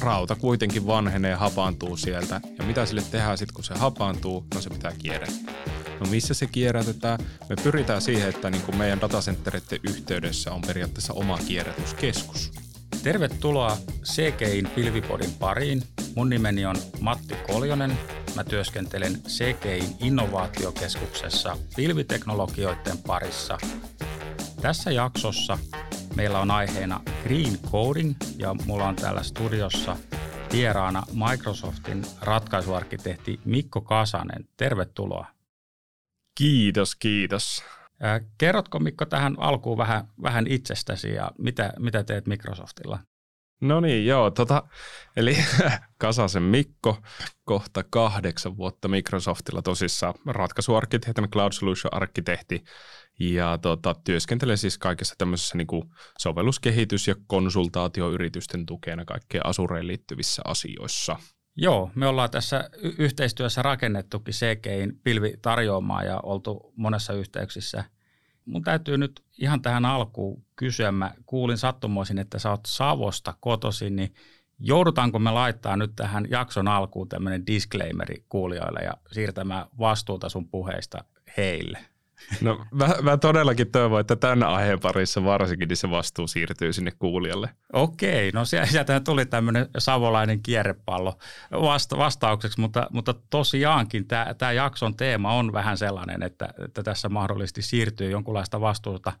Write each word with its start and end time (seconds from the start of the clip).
Rauta 0.00 0.34
kuitenkin 0.34 0.86
vanhenee 0.86 1.34
hapaantuu 1.34 1.96
sieltä. 1.96 2.40
Ja 2.58 2.64
mitä 2.64 2.86
sille 2.86 3.02
tehdään 3.10 3.38
sitten, 3.38 3.54
kun 3.54 3.64
se 3.64 3.74
hapaantuu? 3.74 4.46
No 4.54 4.60
se 4.60 4.70
pitää 4.70 4.92
kierrättää. 4.98 5.54
No 6.00 6.06
missä 6.10 6.34
se 6.34 6.46
kierrätetään? 6.46 7.18
Me 7.48 7.56
pyritään 7.62 8.02
siihen, 8.02 8.28
että 8.28 8.50
niin 8.50 8.62
kuin 8.62 8.76
meidän 8.76 9.00
datacenteritten 9.00 9.80
yhteydessä 9.88 10.52
on 10.52 10.62
periaatteessa 10.62 11.12
oma 11.12 11.38
kierrätyskeskus. 11.38 12.52
Tervetuloa 13.02 13.76
CGIin 14.04 14.68
Pilvipodin 14.74 15.32
pariin. 15.38 15.82
Mun 16.16 16.30
nimeni 16.30 16.66
on 16.66 16.76
Matti 17.00 17.34
Koljonen. 17.46 17.98
Mä 18.34 18.44
työskentelen 18.44 19.22
CGIin 19.22 19.96
innovaatiokeskuksessa 20.00 21.56
pilviteknologioiden 21.76 22.98
parissa. 23.06 23.58
Tässä 24.62 24.90
jaksossa 24.90 25.58
meillä 26.16 26.40
on 26.40 26.50
aiheena 26.50 27.00
Green 27.22 27.58
Coding 27.70 28.14
ja 28.38 28.54
mulla 28.66 28.84
on 28.84 28.96
täällä 28.96 29.22
studiossa 29.22 29.96
vieraana 30.52 31.02
Microsoftin 31.30 32.02
ratkaisuarkkitehti 32.20 33.40
Mikko 33.44 33.80
Kasanen. 33.80 34.44
Tervetuloa. 34.56 35.26
Kiitos, 36.38 36.96
kiitos. 36.96 37.64
Kerrotko 38.38 38.78
Mikko 38.78 39.06
tähän 39.06 39.34
alkuun 39.38 39.78
vähän, 39.78 40.08
vähän 40.22 40.46
itsestäsi 40.46 41.14
ja 41.14 41.30
mitä, 41.38 41.72
mitä 41.78 42.04
teet 42.04 42.26
Microsoftilla? 42.26 42.98
No 43.60 43.80
niin, 43.80 44.06
joo. 44.06 44.30
Tota, 44.30 44.62
eli 45.16 45.36
Kasasen 45.98 46.42
Mikko, 46.42 46.98
kohta 47.44 47.84
kahdeksan 47.90 48.56
vuotta 48.56 48.88
Microsoftilla 48.88 49.62
tosissaan 49.62 50.14
ratkaisuarkkitehti, 50.26 51.22
Cloud 51.22 51.52
Solution 51.52 51.94
arkkitehti 51.94 52.64
ja 53.20 53.58
tota, 53.58 53.94
työskentelee 54.04 54.56
siis 54.56 54.78
kaikessa 54.78 55.14
tämmöisessä 55.18 55.58
niin 55.58 55.66
kuin 55.66 55.82
sovelluskehitys- 56.18 57.08
ja 57.08 57.14
konsultaatioyritysten 57.26 58.66
tukena 58.66 59.04
kaikkeen 59.04 59.46
Asureen 59.46 59.86
liittyvissä 59.86 60.42
asioissa. 60.44 61.16
Joo, 61.56 61.90
me 61.94 62.06
ollaan 62.06 62.30
tässä 62.30 62.70
yhteistyössä 62.98 63.62
rakennettukin 63.62 64.34
CGIin 64.34 65.00
pilvi 65.04 65.34
tarjoamaan 65.42 66.06
ja 66.06 66.20
oltu 66.22 66.72
monessa 66.76 67.12
yhteyksissä. 67.12 67.84
Mun 68.44 68.62
täytyy 68.62 68.98
nyt 68.98 69.24
ihan 69.38 69.62
tähän 69.62 69.84
alkuun 69.84 70.44
kysyä, 70.56 70.92
mä 70.92 71.14
kuulin 71.26 71.58
sattumoisin, 71.58 72.18
että 72.18 72.38
sä 72.38 72.50
oot 72.50 72.60
Savosta 72.66 73.34
kotoisin, 73.40 73.96
niin 73.96 74.14
joudutaanko 74.58 75.18
me 75.18 75.30
laittaa 75.30 75.76
nyt 75.76 75.92
tähän 75.96 76.26
jakson 76.30 76.68
alkuun 76.68 77.08
tämmöinen 77.08 77.46
disclaimeri 77.46 78.24
kuulijoille 78.28 78.80
ja 78.80 78.92
siirtämään 79.12 79.66
vastuuta 79.78 80.28
sun 80.28 80.48
puheista 80.48 81.04
heille? 81.36 81.91
No 82.40 82.64
mä, 82.70 82.94
mä 83.02 83.16
todellakin 83.16 83.70
toivon, 83.70 84.00
että 84.00 84.16
tämän 84.16 84.42
aiheen 84.42 84.80
parissa 84.80 85.24
varsinkin 85.24 85.68
niin 85.68 85.76
se 85.76 85.90
vastuu 85.90 86.26
siirtyy 86.26 86.72
sinne 86.72 86.90
kuulijalle. 86.98 87.50
Okei, 87.72 88.30
no 88.30 88.44
sieltä 88.44 89.00
tuli 89.00 89.26
tämmöinen 89.26 89.68
savolainen 89.78 90.42
kierrepallo 90.42 91.18
vasta- 91.52 91.96
vastaukseksi, 91.96 92.60
mutta, 92.60 92.86
mutta 92.90 93.14
tosiaankin 93.30 94.06
tämä, 94.38 94.52
jakson 94.52 94.96
teema 94.96 95.32
on 95.32 95.52
vähän 95.52 95.78
sellainen, 95.78 96.22
että, 96.22 96.48
että 96.64 96.82
tässä 96.82 97.08
mahdollisesti 97.08 97.62
siirtyy 97.62 98.10
jonkunlaista 98.10 98.60
vastuuta 98.60 99.12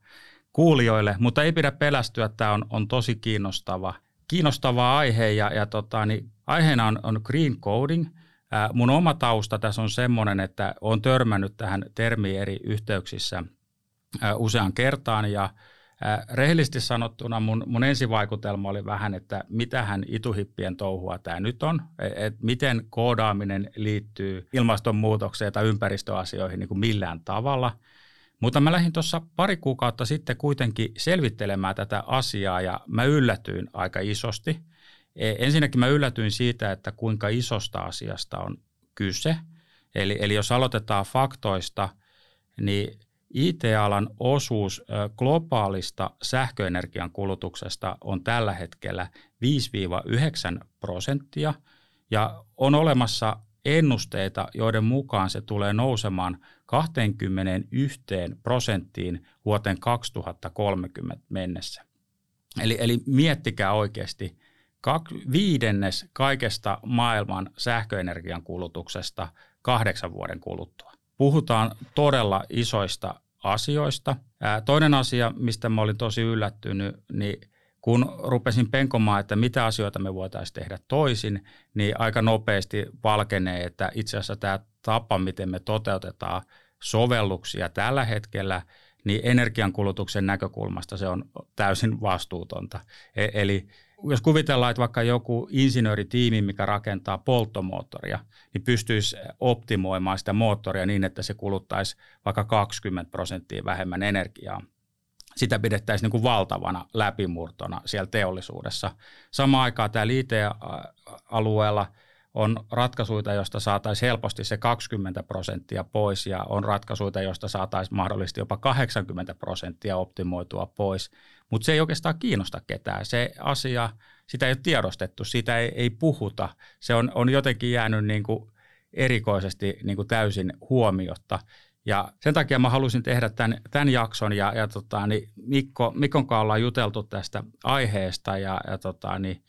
kuulijoille, 0.52 1.16
mutta 1.18 1.42
ei 1.42 1.52
pidä 1.52 1.72
pelästyä, 1.72 2.28
tämä 2.28 2.52
on, 2.52 2.64
on 2.70 2.88
tosi 2.88 3.14
kiinnostava, 3.14 3.94
kiinnostava 4.28 4.98
aihe 4.98 5.30
ja, 5.30 5.54
ja 5.54 5.66
tota, 5.66 6.06
niin 6.06 6.30
aiheena 6.46 6.86
on, 6.86 6.98
on 7.02 7.20
green 7.24 7.56
coding– 7.60 8.06
Mun 8.72 8.90
oma 8.90 9.14
tausta 9.14 9.58
tässä 9.58 9.82
on 9.82 9.90
semmoinen, 9.90 10.40
että 10.40 10.74
olen 10.80 11.02
törmännyt 11.02 11.56
tähän 11.56 11.84
termiin 11.94 12.40
eri 12.40 12.60
yhteyksissä 12.64 13.42
usean 14.36 14.72
kertaan 14.72 15.32
ja 15.32 15.50
rehellisesti 16.32 16.80
sanottuna 16.80 17.40
mun, 17.40 17.64
mun 17.66 17.84
ensivaikutelma 17.84 18.68
oli 18.68 18.84
vähän, 18.84 19.14
että 19.14 19.44
mitähän 19.48 20.04
ituhippien 20.08 20.76
touhua 20.76 21.18
tämä 21.18 21.40
nyt 21.40 21.62
on, 21.62 21.82
e, 21.98 22.26
että 22.26 22.40
miten 22.42 22.86
koodaaminen 22.90 23.70
liittyy 23.76 24.48
ilmastonmuutokseen 24.52 25.52
tai 25.52 25.66
ympäristöasioihin 25.66 26.58
niin 26.58 26.68
kuin 26.68 26.78
millään 26.78 27.20
tavalla. 27.20 27.78
Mutta 28.40 28.60
mä 28.60 28.72
lähdin 28.72 28.92
tuossa 28.92 29.22
pari 29.36 29.56
kuukautta 29.56 30.04
sitten 30.04 30.36
kuitenkin 30.36 30.92
selvittelemään 30.98 31.74
tätä 31.74 32.04
asiaa 32.06 32.60
ja 32.60 32.80
mä 32.86 33.04
yllätyin 33.04 33.70
aika 33.72 34.00
isosti– 34.00 34.58
ensinnäkin 35.16 35.80
mä 35.80 35.86
yllätyin 35.86 36.30
siitä, 36.30 36.72
että 36.72 36.92
kuinka 36.92 37.28
isosta 37.28 37.78
asiasta 37.78 38.38
on 38.38 38.56
kyse. 38.94 39.36
Eli, 39.94 40.18
eli 40.20 40.34
jos 40.34 40.52
aloitetaan 40.52 41.04
faktoista, 41.04 41.88
niin 42.60 42.98
IT-alan 43.34 44.08
osuus 44.20 44.82
globaalista 45.18 46.10
sähköenergian 46.22 47.10
kulutuksesta 47.10 47.96
on 48.00 48.24
tällä 48.24 48.52
hetkellä 48.52 49.08
5-9 50.60 50.64
prosenttia 50.80 51.54
ja 52.10 52.44
on 52.56 52.74
olemassa 52.74 53.36
ennusteita, 53.64 54.48
joiden 54.54 54.84
mukaan 54.84 55.30
se 55.30 55.40
tulee 55.40 55.72
nousemaan 55.72 56.38
21 56.66 58.00
prosenttiin 58.42 59.26
vuoteen 59.44 59.80
2030 59.80 61.24
mennessä. 61.28 61.84
Eli, 62.62 62.76
eli 62.80 62.98
miettikää 63.06 63.72
oikeasti, 63.72 64.38
viidennes 65.32 66.06
kaikesta 66.12 66.78
maailman 66.86 67.50
sähköenergian 67.56 68.42
kulutuksesta 68.42 69.28
kahdeksan 69.62 70.12
vuoden 70.12 70.40
kuluttua. 70.40 70.92
Puhutaan 71.16 71.70
todella 71.94 72.44
isoista 72.50 73.20
asioista. 73.44 74.16
Toinen 74.64 74.94
asia, 74.94 75.32
mistä 75.36 75.68
mä 75.68 75.82
olin 75.82 75.96
tosi 75.96 76.22
yllättynyt, 76.22 76.96
niin 77.12 77.40
kun 77.80 78.14
rupesin 78.18 78.70
penkomaan, 78.70 79.20
että 79.20 79.36
mitä 79.36 79.64
asioita 79.64 79.98
me 79.98 80.14
voitaisiin 80.14 80.54
tehdä 80.54 80.78
toisin, 80.88 81.44
niin 81.74 82.00
aika 82.00 82.22
nopeasti 82.22 82.86
valkenee, 83.04 83.64
että 83.64 83.90
itse 83.94 84.16
asiassa 84.16 84.36
tämä 84.36 84.58
tapa, 84.82 85.18
miten 85.18 85.50
me 85.50 85.60
toteutetaan 85.60 86.42
sovelluksia 86.82 87.68
tällä 87.68 88.04
hetkellä, 88.04 88.62
niin 89.04 89.20
energiankulutuksen 89.24 90.26
näkökulmasta 90.26 90.96
se 90.96 91.08
on 91.08 91.24
täysin 91.56 92.00
vastuutonta. 92.00 92.80
E- 93.16 93.28
eli 93.34 93.68
jos 94.10 94.20
kuvitellaan, 94.20 94.70
että 94.70 94.80
vaikka 94.80 95.02
joku 95.02 95.48
insinööritiimi, 95.50 96.42
mikä 96.42 96.66
rakentaa 96.66 97.18
polttomoottoria, 97.18 98.18
niin 98.54 98.64
pystyisi 98.64 99.16
optimoimaan 99.40 100.18
sitä 100.18 100.32
moottoria 100.32 100.86
niin, 100.86 101.04
että 101.04 101.22
se 101.22 101.34
kuluttaisi 101.34 101.96
vaikka 102.24 102.44
20 102.44 103.10
prosenttia 103.10 103.64
vähemmän 103.64 104.02
energiaa. 104.02 104.62
Sitä 105.36 105.58
pidettäisiin 105.58 106.06
niin 106.06 106.10
kuin 106.10 106.22
valtavana 106.22 106.86
läpimurtona 106.94 107.80
siellä 107.84 108.06
teollisuudessa. 108.06 108.90
Samaan 109.30 109.64
aikaan 109.64 109.90
tämä 109.90 110.06
liitealueella 110.06 111.86
on 112.34 112.64
ratkaisuja, 112.70 113.34
joista 113.34 113.60
saataisiin 113.60 114.06
helposti 114.06 114.44
se 114.44 114.56
20 114.56 115.22
prosenttia 115.22 115.84
pois 115.84 116.26
ja 116.26 116.44
on 116.48 116.64
ratkaisuja, 116.64 117.22
joista 117.22 117.48
saataisiin 117.48 117.96
mahdollisesti 117.96 118.40
jopa 118.40 118.56
80 118.56 119.34
prosenttia 119.34 119.96
optimoitua 119.96 120.66
pois. 120.66 121.10
Mutta 121.50 121.64
se 121.64 121.72
ei 121.72 121.80
oikeastaan 121.80 122.18
kiinnosta 122.18 122.60
ketään. 122.66 123.06
Se 123.06 123.32
asia, 123.40 123.90
sitä 124.26 124.46
ei 124.46 124.52
ole 124.52 124.58
tiedostettu, 124.62 125.24
siitä 125.24 125.58
ei, 125.58 125.72
ei 125.74 125.90
puhuta. 125.90 126.48
Se 126.80 126.94
on, 126.94 127.12
on 127.14 127.28
jotenkin 127.28 127.72
jäänyt 127.72 128.04
niin 128.04 128.22
kuin 128.22 128.50
erikoisesti 128.92 129.78
niin 129.84 129.96
kuin 129.96 130.08
täysin 130.08 130.52
huomiotta. 130.70 131.38
Ja 131.86 132.12
sen 132.20 132.34
takia 132.34 132.58
mä 132.58 132.70
halusin 132.70 133.02
tehdä 133.02 133.28
tämän, 133.28 133.60
tämän 133.70 133.88
jakson 133.88 134.32
ja, 134.32 134.52
ja 134.56 134.68
tota, 134.68 135.06
niin 135.06 135.30
Mikko, 135.36 135.92
Mikon 135.96 136.26
kanssa 136.26 136.40
ollaan 136.40 136.62
juteltu 136.62 137.02
tästä 137.02 137.44
aiheesta 137.64 138.38
ja, 138.38 138.60
ja 138.66 138.78
tota, 138.78 139.18
niin 139.18 139.42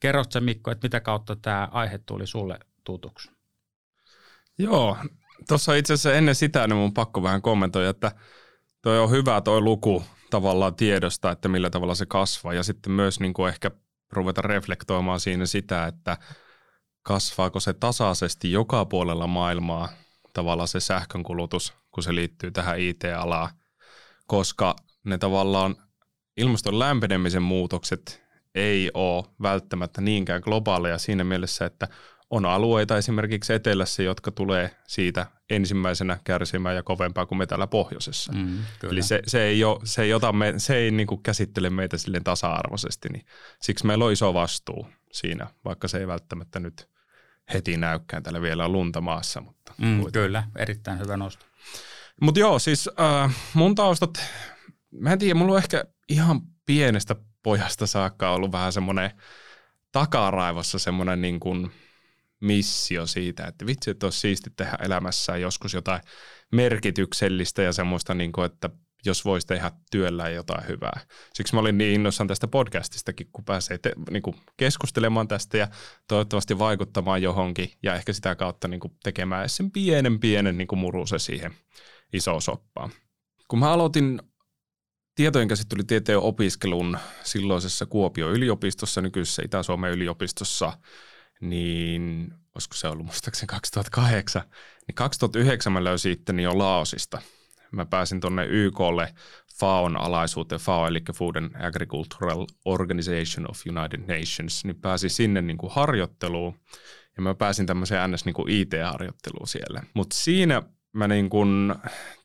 kerrot 0.00 0.32
sä 0.32 0.40
Mikko, 0.40 0.70
että 0.70 0.84
mitä 0.84 1.00
kautta 1.00 1.36
tämä 1.36 1.68
aihe 1.72 1.98
tuli 1.98 2.26
sulle 2.26 2.58
tutuksi? 2.84 3.30
Joo, 4.58 4.96
tuossa 5.48 5.74
itse 5.74 5.92
asiassa 5.92 6.14
ennen 6.14 6.34
sitä 6.34 6.66
niin 6.66 6.76
mun 6.76 6.94
pakko 6.94 7.22
vähän 7.22 7.42
kommentoida, 7.42 7.88
että 7.88 8.12
toi 8.82 8.98
on 8.98 9.10
hyvä 9.10 9.40
toi 9.40 9.60
luku 9.60 10.04
tavallaan 10.30 10.74
tiedosta, 10.74 11.30
että 11.30 11.48
millä 11.48 11.70
tavalla 11.70 11.94
se 11.94 12.06
kasvaa 12.06 12.54
ja 12.54 12.62
sitten 12.62 12.92
myös 12.92 13.20
niin 13.20 13.34
kuin 13.34 13.48
ehkä 13.48 13.70
ruveta 14.12 14.42
reflektoimaan 14.42 15.20
siinä 15.20 15.46
sitä, 15.46 15.86
että 15.86 16.16
kasvaako 17.02 17.60
se 17.60 17.72
tasaisesti 17.72 18.52
joka 18.52 18.84
puolella 18.84 19.26
maailmaa 19.26 19.88
tavallaan 20.32 20.68
se 20.68 20.80
sähkönkulutus, 20.80 21.74
kun 21.90 22.02
se 22.02 22.14
liittyy 22.14 22.50
tähän 22.50 22.80
IT-alaan, 22.80 23.50
koska 24.26 24.76
ne 25.04 25.18
tavallaan 25.18 25.76
ilmaston 26.36 26.78
lämpenemisen 26.78 27.42
muutokset 27.42 28.27
ei 28.58 28.90
ole 28.94 29.24
välttämättä 29.42 30.00
niinkään 30.00 30.42
globaaleja 30.44 30.98
siinä 30.98 31.24
mielessä, 31.24 31.66
että 31.66 31.88
on 32.30 32.46
alueita 32.46 32.96
esimerkiksi 32.96 33.52
etelässä, 33.52 34.02
jotka 34.02 34.30
tulee 34.30 34.76
siitä 34.86 35.26
ensimmäisenä 35.50 36.18
kärsimään 36.24 36.76
ja 36.76 36.82
kovempaa 36.82 37.26
kuin 37.26 37.38
me 37.38 37.46
täällä 37.46 37.66
pohjoisessa. 37.66 38.32
Mm, 38.32 38.58
Eli 38.90 39.02
se, 39.02 39.22
se, 39.26 39.42
ei, 39.42 39.64
ole, 39.64 39.80
se 39.84 40.02
ei, 40.02 40.14
ota 40.14 40.32
me, 40.32 40.54
se 40.56 40.76
ei 40.76 40.90
niin 40.90 41.06
kuin 41.06 41.22
käsittele 41.22 41.70
meitä 41.70 41.96
silleen 41.96 42.24
tasa-arvoisesti, 42.24 43.08
niin 43.08 43.26
siksi 43.62 43.86
meillä 43.86 44.04
on 44.04 44.12
iso 44.12 44.34
vastuu 44.34 44.88
siinä, 45.12 45.46
vaikka 45.64 45.88
se 45.88 45.98
ei 45.98 46.06
välttämättä 46.06 46.60
nyt 46.60 46.88
heti 47.54 47.76
näykään. 47.76 48.22
Täällä 48.22 48.42
vielä 48.42 48.64
on 48.64 48.72
lunta 48.72 49.00
maassa. 49.00 49.40
Mutta 49.40 49.72
mm, 49.78 50.12
kyllä, 50.12 50.44
erittäin 50.56 50.98
hyvä 50.98 51.16
nosto. 51.16 51.46
Mutta 52.20 52.40
joo, 52.40 52.58
siis 52.58 52.90
äh, 53.00 53.36
mun 53.54 53.74
taustat 53.74 54.20
mä 54.90 55.12
en 55.12 55.18
tiedä, 55.18 55.34
mulla 55.34 55.52
on 55.52 55.58
ehkä 55.58 55.84
ihan 56.08 56.40
pienestä 56.66 57.16
pojasta 57.48 57.86
saakka 57.86 58.30
ollut 58.30 58.52
vähän 58.52 58.72
semmoinen 58.72 59.10
takaraivossa 59.92 60.78
semmoinen 60.78 61.22
niin 61.22 61.40
kuin 61.40 61.70
missio 62.40 63.06
siitä, 63.06 63.46
että 63.46 63.66
vitsi, 63.66 63.90
että 63.90 64.06
olisi 64.06 64.18
siisti 64.18 64.50
tehdä 64.56 64.78
elämässään 64.82 65.40
joskus 65.40 65.74
jotain 65.74 66.00
merkityksellistä 66.52 67.62
ja 67.62 67.72
semmoista, 67.72 68.14
niin 68.14 68.32
kuin, 68.32 68.46
että 68.46 68.70
jos 69.04 69.24
voisi 69.24 69.46
tehdä 69.46 69.70
työllä 69.90 70.28
jotain 70.28 70.68
hyvää. 70.68 71.00
Siksi 71.34 71.54
mä 71.54 71.60
olin 71.60 71.78
niin 71.78 71.94
innoissaan 71.94 72.28
tästä 72.28 72.48
podcastistakin, 72.48 73.28
kun 73.32 73.44
pääsee 73.44 73.78
te, 73.78 73.92
niin 74.10 74.22
kuin 74.22 74.36
keskustelemaan 74.56 75.28
tästä 75.28 75.58
ja 75.58 75.68
toivottavasti 76.08 76.58
vaikuttamaan 76.58 77.22
johonkin 77.22 77.72
ja 77.82 77.94
ehkä 77.94 78.12
sitä 78.12 78.34
kautta 78.34 78.68
niin 78.68 78.80
kuin 78.80 78.92
tekemään 79.02 79.48
sen 79.48 79.70
pienen 79.70 80.20
pienen 80.20 80.58
niin 80.58 80.68
kuin 80.68 80.78
muruse 80.78 81.18
siihen 81.18 81.54
iso 82.12 82.40
soppaan. 82.40 82.90
Kun 83.48 83.58
mä 83.58 83.70
aloitin 83.70 84.22
tietojenkäsittelytieteen 85.18 86.18
opiskelun 86.18 86.98
silloisessa 87.22 87.86
Kuopio 87.86 88.30
yliopistossa, 88.30 89.00
nykyisessä 89.00 89.42
Itä-Suomen 89.44 89.92
yliopistossa, 89.92 90.78
niin 91.40 92.34
olisiko 92.54 92.76
se 92.76 92.88
ollut 92.88 93.06
muistaakseni 93.06 93.46
2008, 93.46 94.42
niin 94.86 94.94
2009 94.94 95.72
mä 95.72 95.84
löysin 95.84 96.12
itteni 96.12 96.42
jo 96.42 96.58
Laosista. 96.58 97.22
Mä 97.72 97.86
pääsin 97.86 98.20
tuonne 98.20 98.46
YKlle 98.46 99.14
FAON 99.60 99.96
alaisuuteen, 99.96 100.60
FAO 100.60 100.86
eli 100.86 101.02
Food 101.14 101.36
and 101.36 101.66
Agricultural 101.66 102.46
Organization 102.64 103.50
of 103.50 103.60
United 103.68 104.00
Nations, 104.00 104.64
niin 104.64 104.80
pääsin 104.80 105.10
sinne 105.10 105.42
niin 105.42 105.58
kuin 105.58 105.72
harjoitteluun 105.72 106.54
ja 107.16 107.22
mä 107.22 107.34
pääsin 107.34 107.66
tämmöiseen 107.66 108.10
ns. 108.10 108.24
Niin 108.24 108.34
kuin 108.34 108.50
IT-harjoitteluun 108.52 109.48
siellä. 109.48 109.82
Mutta 109.94 110.16
siinä 110.16 110.62
mä 110.92 111.08
niin 111.08 111.30
kuin, 111.30 111.74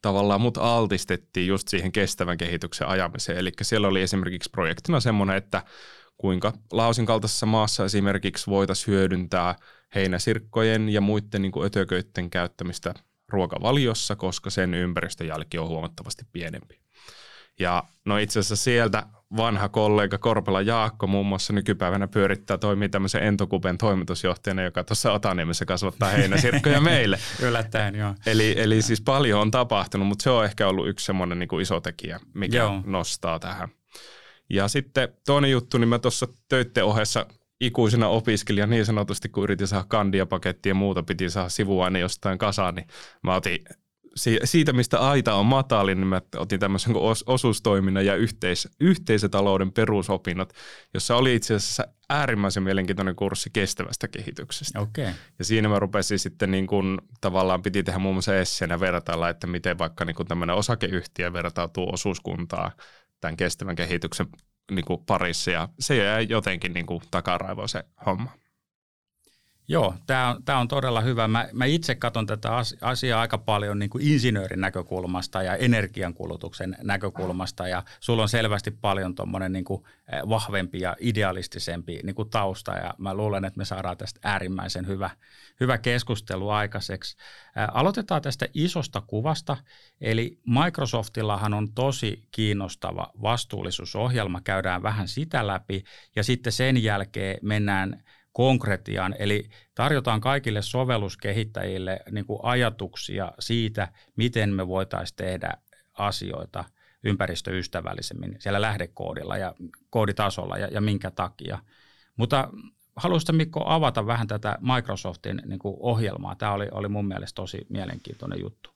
tavallaan 0.02 0.42
mut 0.42 0.58
altistettiin 0.58 1.48
just 1.48 1.68
siihen 1.68 1.92
kestävän 1.92 2.38
kehityksen 2.38 2.88
ajamiseen. 2.88 3.38
Eli 3.38 3.52
siellä 3.62 3.88
oli 3.88 4.02
esimerkiksi 4.02 4.50
projektina 4.50 5.00
semmoinen, 5.00 5.38
että 5.38 5.64
kuinka 6.18 6.54
Laosin 6.72 7.06
kaltaisessa 7.06 7.46
maassa 7.46 7.86
esimerkiksi 7.86 8.48
voitaisiin 8.48 8.88
hyödyntää 8.88 9.56
heinäsirkkojen 9.96 10.90
ja 10.90 11.02
muiden 11.02 11.42
niin 11.42 11.52
kuin 11.52 11.66
ötököiden 11.66 12.30
käyttämistä 12.30 12.94
ruokavaliossa, 13.30 14.16
koska 14.16 14.50
sen 14.50 14.74
ympäristöjälki 14.74 15.58
on 15.58 15.68
huomattavasti 15.68 16.26
pienempi. 16.32 16.80
Ja 17.60 17.84
no 18.06 18.18
itse 18.18 18.40
asiassa 18.40 18.56
sieltä 18.56 19.04
vanha 19.38 19.70
kollega 19.70 20.18
Korpela 20.18 20.62
Jaakko 20.62 21.08
muun 21.08 21.26
muassa 21.26 21.54
nykypäivänä 21.54 22.08
pyörittää, 22.08 22.58
toimii 22.58 22.90
tämmöisen 22.90 23.24
Entokupen 23.24 23.78
toimitusjohtajana, 23.78 24.64
joka 24.64 24.84
tuossa 24.84 25.12
Otaniemessä 25.12 25.66
kasvattaa 25.66 26.10
heinäsirkkoja 26.10 26.82
meille. 26.92 27.20
Yllättäen, 27.42 27.96
joo. 27.96 28.16
Eli, 28.26 28.56
eli 28.58 28.82
siis 28.82 29.02
paljon 29.02 29.42
on 29.42 29.52
tapahtunut, 29.52 30.08
mutta 30.08 30.24
se 30.24 30.30
on 30.30 30.46
ehkä 30.46 30.68
ollut 30.68 30.88
yksi 30.88 31.06
semmoinen 31.06 31.40
niin 31.40 31.50
kuin 31.50 31.62
iso 31.62 31.80
tekijä, 31.80 32.20
mikä 32.34 32.58
joo. 32.58 32.82
nostaa 32.86 33.40
tähän. 33.40 33.70
Ja 34.50 34.68
sitten 34.68 35.10
toinen 35.26 35.52
juttu, 35.52 35.78
niin 35.78 35.90
mä 35.90 36.00
tuossa 36.00 36.28
töitten 36.50 36.86
ohessa 36.86 37.26
ikuisena 37.62 38.08
opiskelija 38.08 38.68
niin 38.68 38.86
sanotusti, 38.86 39.30
kun 39.30 39.44
yritin 39.44 39.68
saada 39.68 39.86
kandiapakettia 39.88 40.70
ja 40.70 40.76
muuta, 40.76 41.04
piti 41.04 41.30
saada 41.30 41.50
sivuaine 41.50 42.00
jostain 42.00 42.38
kasaan, 42.38 42.76
niin 42.76 42.88
mä 43.24 43.36
otin 43.36 43.60
siitä, 44.16 44.74
mistä 44.74 45.00
aita 45.00 45.34
on 45.34 45.46
matalin, 45.46 46.00
niin 46.00 46.08
mä 46.08 46.22
otin 46.38 46.60
tämmöisen 46.60 46.94
osuustoiminnan 47.26 48.06
ja 48.06 48.16
yhteis, 48.16 48.70
yhteisötalouden 48.80 49.72
perusopinnot, 49.72 50.54
jossa 50.94 51.16
oli 51.16 51.36
itse 51.36 51.56
asiassa 51.56 51.88
äärimmäisen 52.10 52.64
mielenkiintoinen 52.64 53.16
kurssi 53.16 53.50
kestävästä 53.54 54.08
kehityksestä. 54.08 54.80
Okay. 54.80 55.14
Ja 55.40 55.46
siinä 55.46 55.70
mä 55.70 55.80
rupesin 55.80 56.20
sitten 56.20 56.52
niin 56.52 56.68
kuin, 56.68 56.98
tavallaan 57.22 57.62
piti 57.62 57.84
tehdä 57.84 58.00
muun 58.00 58.16
muassa 58.16 58.36
esseenä 58.36 58.80
vertailla, 58.80 59.30
että 59.30 59.48
miten 59.48 59.78
vaikka 59.78 60.06
niin 60.06 60.16
kuin 60.16 60.28
tämmöinen 60.28 60.56
osakeyhtiö 60.56 61.34
vertautuu 61.34 61.94
osuuskuntaa 61.94 62.72
tämän 63.22 63.38
kestävän 63.38 63.76
kehityksen 63.76 64.28
niin 64.72 64.86
kuin 64.86 65.06
parissa 65.06 65.52
ja 65.52 65.70
se 65.80 65.96
jäi 65.96 66.26
jotenkin 66.30 66.74
niin 66.74 66.86
kuin 66.86 67.02
takaraivoon 67.12 67.70
se 67.70 67.84
homma. 68.06 68.43
Joo, 69.68 69.94
tämä 70.08 70.30
on, 70.30 70.44
tämä 70.44 70.60
on 70.60 70.68
todella 70.68 71.02
hyvä. 71.02 71.28
Mä, 71.28 71.48
mä 71.54 71.66
itse 71.66 71.96
katson 71.96 72.26
tätä 72.26 72.50
asiaa 72.82 73.22
aika 73.22 73.38
paljon 73.38 73.80
niin 73.80 73.90
kuin 73.90 74.08
insinöörin 74.08 74.62
näkökulmasta 74.62 75.44
ja 75.44 75.56
energiankulutuksen 75.56 76.78
näkökulmasta 76.82 77.68
ja 77.68 77.84
sulla 78.00 78.22
on 78.22 78.30
selvästi 78.30 78.72
paljon 78.72 79.16
tuommoinen 79.16 79.54
niin 79.54 79.66
kuin 79.66 79.84
vahvempi 80.30 80.80
ja 80.80 80.96
idealistisempi 81.00 82.00
niin 82.04 82.16
kuin 82.16 82.30
tausta 82.30 82.72
ja 82.72 82.94
mä 82.98 83.14
luulen, 83.14 83.46
että 83.46 83.58
me 83.58 83.66
saadaan 83.66 83.98
tästä 83.98 84.20
äärimmäisen 84.24 84.88
hyvä, 84.88 85.10
hyvä 85.60 85.78
keskustelu 85.78 86.50
aikaiseksi. 86.50 87.18
Aloitetaan 87.74 88.22
tästä 88.22 88.48
isosta 88.54 89.02
kuvasta, 89.02 89.58
eli 90.02 90.40
Microsoftillahan 90.46 91.54
on 91.54 91.74
tosi 91.74 92.28
kiinnostava 92.32 93.12
vastuullisuusohjelma, 93.22 94.42
käydään 94.42 94.84
vähän 94.84 95.08
sitä 95.08 95.48
läpi 95.48 95.84
ja 96.16 96.24
sitten 96.24 96.54
sen 96.54 96.84
jälkeen 96.84 97.38
mennään 97.42 98.04
konkretiaan, 98.34 99.16
eli 99.20 99.50
tarjotaan 99.76 100.22
kaikille 100.22 100.62
sovelluskehittäjille 100.62 102.00
niin 102.12 102.26
kuin 102.26 102.40
ajatuksia 102.44 103.32
siitä, 103.40 103.88
miten 104.16 104.54
me 104.54 104.68
voitaisiin 104.68 105.16
tehdä 105.16 105.54
asioita 105.94 106.64
ympäristöystävällisemmin 107.04 108.36
siellä 108.40 108.62
lähdekoodilla 108.62 109.38
ja 109.38 109.56
kooditasolla 109.90 110.58
ja, 110.58 110.68
ja 110.68 110.82
minkä 110.82 111.12
takia. 111.12 111.60
Mutta 112.18 112.50
haluaisitko 112.96 113.34
Mikko 113.34 113.64
avata 113.66 114.06
vähän 114.06 114.28
tätä 114.28 114.58
Microsoftin 114.76 115.42
niin 115.46 115.60
kuin 115.60 115.76
ohjelmaa? 115.80 116.36
Tämä 116.36 116.52
oli, 116.52 116.68
oli 116.72 116.88
mun 116.88 117.08
mielestä 117.08 117.36
tosi 117.36 117.66
mielenkiintoinen 117.70 118.40
juttu. 118.40 118.74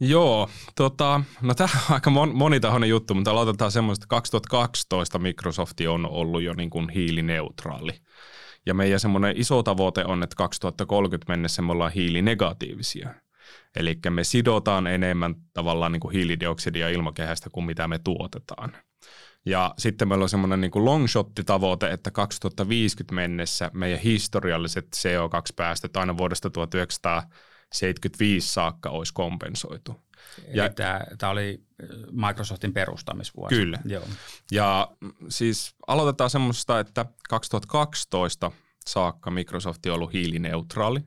Joo, 0.00 0.50
tota, 0.74 1.20
no 1.42 1.54
tämä 1.54 1.68
on 1.88 1.94
aika 1.94 2.10
mon, 2.10 2.36
monitahoinen 2.36 2.88
juttu, 2.88 3.14
mutta 3.14 3.30
aloitetaan 3.30 3.72
semmoista, 3.72 4.04
että 4.04 4.10
2012 4.10 5.18
Microsoft 5.18 5.80
on 5.88 6.06
ollut 6.06 6.42
jo 6.42 6.54
niin 6.54 6.70
kuin 6.70 6.88
hiilineutraali. 6.88 7.92
Ja 8.66 8.74
meidän 8.74 9.00
semmoinen 9.00 9.36
iso 9.36 9.62
tavoite 9.62 10.04
on, 10.04 10.22
että 10.22 10.36
2030 10.36 11.32
mennessä 11.32 11.62
me 11.62 11.72
ollaan 11.72 11.92
hiilinegatiivisia. 11.92 13.14
Eli 13.76 13.98
me 14.10 14.24
sidotaan 14.24 14.86
enemmän 14.86 15.34
tavallaan 15.52 15.92
niin 15.92 16.00
kuin 16.00 16.12
hiilidioksidia 16.12 16.88
ilmakehästä 16.88 17.50
kuin 17.50 17.66
mitä 17.66 17.88
me 17.88 17.98
tuotetaan. 17.98 18.76
Ja 19.46 19.74
sitten 19.78 20.08
meillä 20.08 20.22
on 20.22 20.28
semmoinen 20.28 20.60
niin 20.60 20.72
long 20.74 21.06
tavoite 21.46 21.90
että 21.90 22.10
2050 22.10 23.14
mennessä 23.14 23.70
meidän 23.74 24.00
historialliset 24.00 24.86
CO2-päästöt 24.96 25.96
aina 25.96 26.16
vuodesta 26.16 26.50
1975 26.50 28.52
saakka 28.52 28.90
olisi 28.90 29.14
kompensoitu. 29.14 30.05
Ja, 30.54 30.68
tämä, 30.68 31.00
tämä 31.18 31.30
oli 31.30 31.62
Microsoftin 32.10 32.72
perustamisvuosi. 32.72 33.54
Kyllä. 33.54 33.78
Joo. 33.84 34.04
Ja 34.50 34.88
siis 35.28 35.74
aloitetaan 35.86 36.30
semmoista, 36.30 36.80
että 36.80 37.06
2012 37.28 38.52
saakka 38.86 39.30
Microsoft 39.30 39.86
on 39.86 39.92
ollut 39.92 40.12
hiilineutraali. 40.12 41.00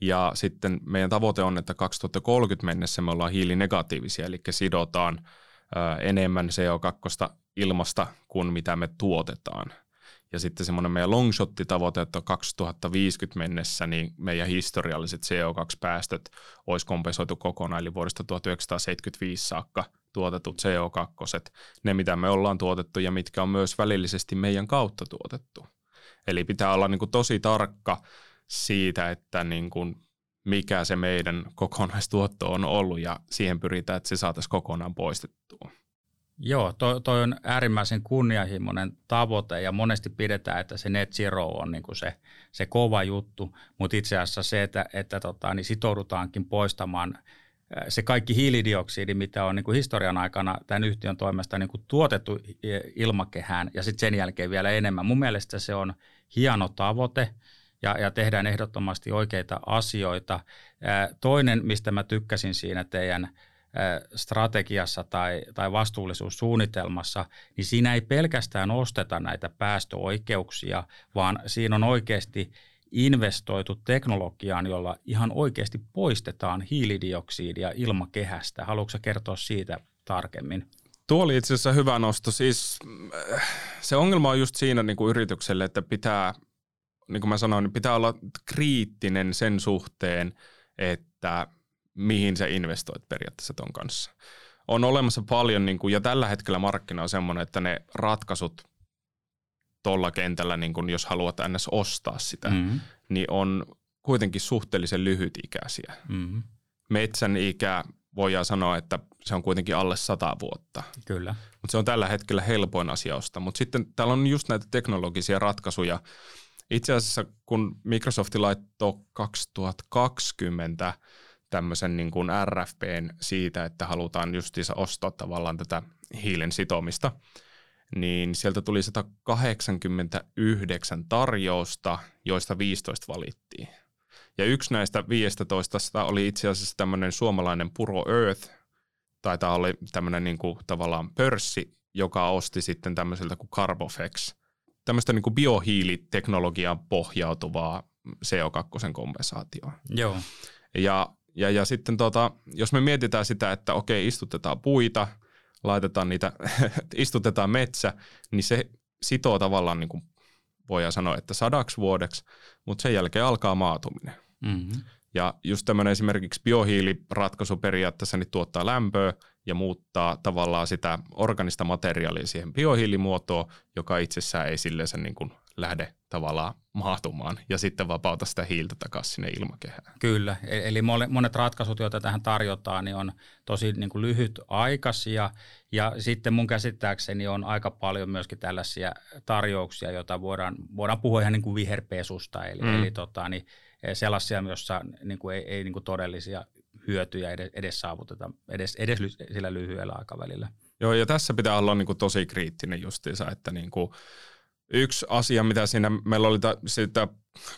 Ja 0.00 0.32
sitten 0.34 0.80
meidän 0.86 1.10
tavoite 1.10 1.42
on, 1.42 1.58
että 1.58 1.74
2030 1.74 2.66
mennessä 2.66 3.02
me 3.02 3.10
ollaan 3.10 3.32
hiilinegatiivisia, 3.32 4.26
eli 4.26 4.40
sidotaan 4.50 5.28
enemmän 6.00 6.48
CO2 6.48 7.34
ilmasta 7.56 8.06
kuin 8.28 8.52
mitä 8.52 8.76
me 8.76 8.88
tuotetaan. 8.98 9.72
Ja 10.32 10.40
sitten 10.40 10.66
semmoinen 10.66 10.92
meidän 10.92 11.10
longshot-tavoite, 11.10 12.00
että 12.00 12.20
2050 12.20 13.38
mennessä 13.38 13.86
niin 13.86 14.14
meidän 14.18 14.48
historialliset 14.48 15.22
CO2-päästöt 15.22 16.30
olisi 16.66 16.86
kompensoitu 16.86 17.36
kokonaan, 17.36 17.82
eli 17.82 17.94
vuodesta 17.94 18.24
1975 18.24 19.48
saakka 19.48 19.84
tuotetut 20.12 20.62
CO2, 20.62 21.52
ne 21.82 21.94
mitä 21.94 22.16
me 22.16 22.28
ollaan 22.28 22.58
tuotettu 22.58 23.00
ja 23.00 23.10
mitkä 23.10 23.42
on 23.42 23.48
myös 23.48 23.78
välillisesti 23.78 24.34
meidän 24.34 24.66
kautta 24.66 25.04
tuotettu. 25.10 25.66
Eli 26.26 26.44
pitää 26.44 26.74
olla 26.74 26.88
niin 26.88 26.98
kuin 26.98 27.10
tosi 27.10 27.40
tarkka 27.40 28.02
siitä, 28.48 29.10
että 29.10 29.44
niin 29.44 29.70
kuin 29.70 29.96
mikä 30.44 30.84
se 30.84 30.96
meidän 30.96 31.44
kokonaistuotto 31.54 32.52
on 32.52 32.64
ollut 32.64 33.00
ja 33.00 33.20
siihen 33.30 33.60
pyritään, 33.60 33.96
että 33.96 34.08
se 34.08 34.16
saataisiin 34.16 34.50
kokonaan 34.50 34.94
poistettua. 34.94 35.70
Joo, 36.44 36.72
toi, 36.72 37.00
toi 37.00 37.22
on 37.22 37.36
äärimmäisen 37.44 38.02
kunnianhimoinen 38.02 38.92
tavoite 39.08 39.62
ja 39.62 39.72
monesti 39.72 40.10
pidetään, 40.10 40.60
että 40.60 40.76
se 40.76 40.88
net 40.88 41.12
zero 41.12 41.46
on 41.46 41.70
niin 41.70 41.82
kuin 41.82 41.96
se, 41.96 42.16
se 42.52 42.66
kova 42.66 43.02
juttu, 43.02 43.56
mutta 43.78 43.96
itse 43.96 44.18
asiassa 44.18 44.42
se, 44.42 44.62
että, 44.62 44.86
että 44.92 45.20
tota, 45.20 45.54
niin 45.54 45.64
sitoudutaankin 45.64 46.44
poistamaan 46.44 47.18
se 47.88 48.02
kaikki 48.02 48.36
hiilidioksidi, 48.36 49.14
mitä 49.14 49.44
on 49.44 49.56
niin 49.56 49.64
kuin 49.64 49.74
historian 49.74 50.18
aikana 50.18 50.58
tämän 50.66 50.84
yhtiön 50.84 51.16
toimesta 51.16 51.58
niin 51.58 51.68
kuin 51.68 51.84
tuotettu 51.88 52.38
ilmakehään 52.96 53.70
ja 53.74 53.82
sitten 53.82 54.00
sen 54.00 54.14
jälkeen 54.14 54.50
vielä 54.50 54.70
enemmän. 54.70 55.06
Mun 55.06 55.18
mielestä 55.18 55.58
se 55.58 55.74
on 55.74 55.94
hieno 56.36 56.68
tavoite 56.68 57.34
ja, 57.82 57.98
ja 57.98 58.10
tehdään 58.10 58.46
ehdottomasti 58.46 59.12
oikeita 59.12 59.60
asioita. 59.66 60.40
Toinen, 61.20 61.66
mistä 61.66 61.90
mä 61.90 62.02
tykkäsin 62.02 62.54
siinä 62.54 62.84
teidän– 62.84 63.28
strategiassa 64.14 65.04
tai, 65.04 65.42
tai 65.54 65.72
vastuullisuussuunnitelmassa, 65.72 67.24
niin 67.56 67.64
siinä 67.64 67.94
ei 67.94 68.00
pelkästään 68.00 68.70
osteta 68.70 69.20
näitä 69.20 69.48
päästöoikeuksia, 69.58 70.84
vaan 71.14 71.38
siinä 71.46 71.76
on 71.76 71.84
oikeasti 71.84 72.52
investoitu 72.92 73.74
teknologiaan, 73.74 74.66
jolla 74.66 74.96
ihan 75.04 75.32
oikeasti 75.34 75.80
poistetaan 75.92 76.62
hiilidioksidia 76.62 77.72
ilmakehästä. 77.74 78.64
Haluatko 78.64 78.98
kertoa 79.02 79.36
siitä 79.36 79.78
tarkemmin? 80.04 80.70
Tuo 81.06 81.22
oli 81.22 81.36
itse 81.36 81.54
asiassa 81.54 81.72
hyvä 81.72 81.98
nosto. 81.98 82.30
Siis 82.30 82.78
äh, 83.32 83.42
se 83.80 83.96
ongelma 83.96 84.30
on 84.30 84.38
just 84.38 84.56
siinä 84.56 84.82
niin 84.82 84.96
kuin 84.96 85.10
yritykselle, 85.10 85.64
että 85.64 85.82
pitää, 85.82 86.34
niin 87.08 87.20
kuin 87.20 87.28
mä 87.28 87.38
sanoin, 87.38 87.64
niin 87.64 87.72
pitää 87.72 87.94
olla 87.94 88.14
kriittinen 88.44 89.34
sen 89.34 89.60
suhteen, 89.60 90.34
että 90.78 91.46
mihin 91.94 92.36
sä 92.36 92.46
investoit 92.46 93.08
periaatteessa 93.08 93.54
ton 93.54 93.72
kanssa. 93.72 94.10
On 94.68 94.84
olemassa 94.84 95.22
paljon, 95.28 95.66
niin 95.66 95.78
kuin, 95.78 95.92
ja 95.92 96.00
tällä 96.00 96.28
hetkellä 96.28 96.58
markkina 96.58 97.02
on 97.02 97.08
semmoinen, 97.08 97.42
että 97.42 97.60
ne 97.60 97.84
ratkaisut 97.94 98.62
tuolla 99.82 100.10
kentällä, 100.10 100.56
niin 100.56 100.72
kuin 100.72 100.90
jos 100.90 101.06
haluat 101.06 101.36
ns. 101.48 101.68
ostaa 101.68 102.18
sitä, 102.18 102.50
mm-hmm. 102.50 102.80
niin 103.08 103.26
on 103.30 103.66
kuitenkin 104.02 104.40
suhteellisen 104.40 105.04
lyhytikäisiä. 105.04 105.94
Mm-hmm. 106.08 106.42
Metsän 106.90 107.36
ikä 107.36 107.84
voidaan 108.16 108.44
sanoa, 108.44 108.76
että 108.76 108.98
se 109.24 109.34
on 109.34 109.42
kuitenkin 109.42 109.76
alle 109.76 109.96
sata 109.96 110.36
vuotta. 110.40 110.82
Kyllä. 111.06 111.34
Mutta 111.62 111.72
se 111.72 111.78
on 111.78 111.84
tällä 111.84 112.08
hetkellä 112.08 112.42
helpoin 112.42 112.90
asia 112.90 113.16
ostaa. 113.16 113.40
Mutta 113.40 113.58
sitten 113.58 113.86
täällä 113.96 114.12
on 114.12 114.26
just 114.26 114.48
näitä 114.48 114.66
teknologisia 114.70 115.38
ratkaisuja. 115.38 116.00
Itse 116.70 116.92
asiassa 116.92 117.24
kun 117.46 117.80
Microsoft 117.84 118.34
laittoi 118.34 118.94
2020 119.12 120.94
tämmöisen 121.52 121.96
niin 121.96 122.10
kuin 122.10 122.28
RFPn 122.44 123.10
siitä, 123.20 123.64
että 123.64 123.86
halutaan 123.86 124.34
justiinsa 124.34 124.74
ostaa 124.74 125.10
tavallaan 125.10 125.56
tätä 125.56 125.82
hiilen 126.22 126.52
sitomista, 126.52 127.12
niin 127.96 128.34
sieltä 128.34 128.62
tuli 128.62 128.82
189 128.82 131.08
tarjousta, 131.08 131.98
joista 132.24 132.58
15 132.58 133.12
valittiin. 133.12 133.68
Ja 134.38 134.44
yksi 134.44 134.72
näistä 134.72 135.04
15 135.08 136.04
oli 136.04 136.28
itse 136.28 136.48
asiassa 136.48 136.74
tämmöinen 136.76 137.12
suomalainen 137.12 137.70
Puro 137.76 138.04
Earth, 138.08 138.50
taitaa 139.22 139.54
olla 139.54 139.68
tämmöinen 139.92 140.24
niin 140.24 140.38
kuin 140.38 140.58
tavallaan 140.66 141.14
pörssi, 141.14 141.78
joka 141.94 142.30
osti 142.30 142.62
sitten 142.62 142.94
tämmöiseltä 142.94 143.36
kuin 143.36 143.50
Carbofex, 143.50 144.34
tämmöistä 144.84 145.12
niin 145.12 145.22
kuin 145.22 145.34
biohiiliteknologiaan 145.34 146.88
pohjautuvaa 146.88 147.82
CO2-kompensaatioa. 148.26 149.72
Joo. 149.88 150.16
Ja, 150.74 151.16
ja, 151.34 151.50
ja 151.50 151.64
sitten 151.64 151.96
tota, 151.96 152.30
jos 152.46 152.72
me 152.72 152.80
mietitään 152.80 153.24
sitä, 153.24 153.52
että 153.52 153.74
okei, 153.74 154.06
istutetaan 154.06 154.60
puita, 154.60 155.08
laitetaan 155.64 156.08
niitä, 156.08 156.32
istutetaan 156.96 157.50
metsä, 157.50 157.94
niin 158.30 158.42
se 158.42 158.70
sitoo 159.02 159.38
tavallaan 159.38 159.80
niin 159.80 159.88
kuin 159.88 160.02
voidaan 160.68 160.92
sanoa, 160.92 161.16
että 161.16 161.34
sadaksi 161.34 161.76
vuodeksi, 161.76 162.24
mutta 162.66 162.82
sen 162.82 162.94
jälkeen 162.94 163.24
alkaa 163.24 163.54
maatuminen. 163.54 164.14
Mm-hmm. 164.40 164.82
Ja 165.14 165.34
just 165.44 165.64
tämmöinen 165.64 165.92
esimerkiksi 165.92 166.40
biohiiliratkaisu 166.44 167.56
periaatteessa 167.56 168.16
niin 168.16 168.30
tuottaa 168.30 168.66
lämpöä 168.66 169.12
ja 169.46 169.54
muuttaa 169.54 170.16
tavallaan 170.22 170.66
sitä 170.66 170.98
organista 171.14 171.64
materiaalia 171.64 172.26
siihen 172.26 172.52
biohiilimuotoon, 172.52 173.52
joka 173.76 173.98
itsessään 173.98 174.48
ei 174.48 174.58
silleen 174.58 174.88
niin 174.96 175.14
kuin 175.14 175.32
lähde 175.56 175.94
tavallaan 176.08 176.54
mahtumaan 176.72 177.38
ja 177.48 177.58
sitten 177.58 177.88
vapauta 177.88 178.24
sitä 178.24 178.44
hiiltä 178.44 178.74
takaisin 178.78 179.14
sinne 179.14 179.28
ilmakehään. 179.28 179.94
Kyllä, 180.00 180.36
e- 180.46 180.68
eli 180.68 180.82
monet 181.08 181.34
ratkaisut, 181.34 181.78
joita 181.78 182.00
tähän 182.00 182.22
tarjotaan, 182.22 182.84
niin 182.84 182.96
on 182.96 183.12
tosi 183.44 183.72
niin 183.72 183.90
kuin 183.90 184.02
lyhytaikaisia 184.02 185.30
ja 185.72 185.92
sitten 185.98 186.32
mun 186.32 186.46
käsittääkseni 186.46 187.26
on 187.26 187.44
aika 187.44 187.70
paljon 187.70 188.10
myöskin 188.10 188.38
tällaisia 188.38 188.92
tarjouksia, 189.26 189.90
joita 189.90 190.20
voidaan, 190.20 190.54
voidaan 190.76 191.00
puhua 191.00 191.20
ihan 191.20 191.32
niin 191.32 191.42
kuin 191.42 191.54
viherpesusta, 191.54 192.44
eli, 192.44 192.62
mm. 192.62 192.82
eli 192.82 192.90
tota, 192.90 193.28
niin 193.28 193.46
e- 193.82 193.94
sellaisia, 193.94 194.42
joissa 194.46 194.80
niin 195.04 195.18
kuin 195.18 195.36
ei, 195.36 195.42
ei 195.42 195.64
niin 195.64 195.72
kuin 195.72 195.84
todellisia 195.84 196.44
hyötyjä 196.86 197.30
edes, 197.30 197.50
edes 197.54 197.80
saavuteta 197.80 198.30
edes, 198.48 198.74
edes 198.74 198.98
sillä 199.32 199.52
lyhyellä 199.52 199.92
aikavälillä. 199.96 200.48
Joo, 200.80 200.92
ja 200.92 201.06
tässä 201.06 201.34
pitää 201.34 201.58
olla 201.58 201.74
niin 201.74 201.86
kuin 201.86 201.98
tosi 201.98 202.26
kriittinen 202.26 202.82
justiinsa, 202.82 203.30
että 203.30 203.50
niin 203.52 203.70
kuin 203.70 203.90
Yksi 204.72 205.06
asia, 205.08 205.44
mitä 205.44 205.66
siinä 205.66 205.90
meillä 206.04 206.28
oli 206.28 206.38
ta, 206.38 206.56
sitä 206.66 207.08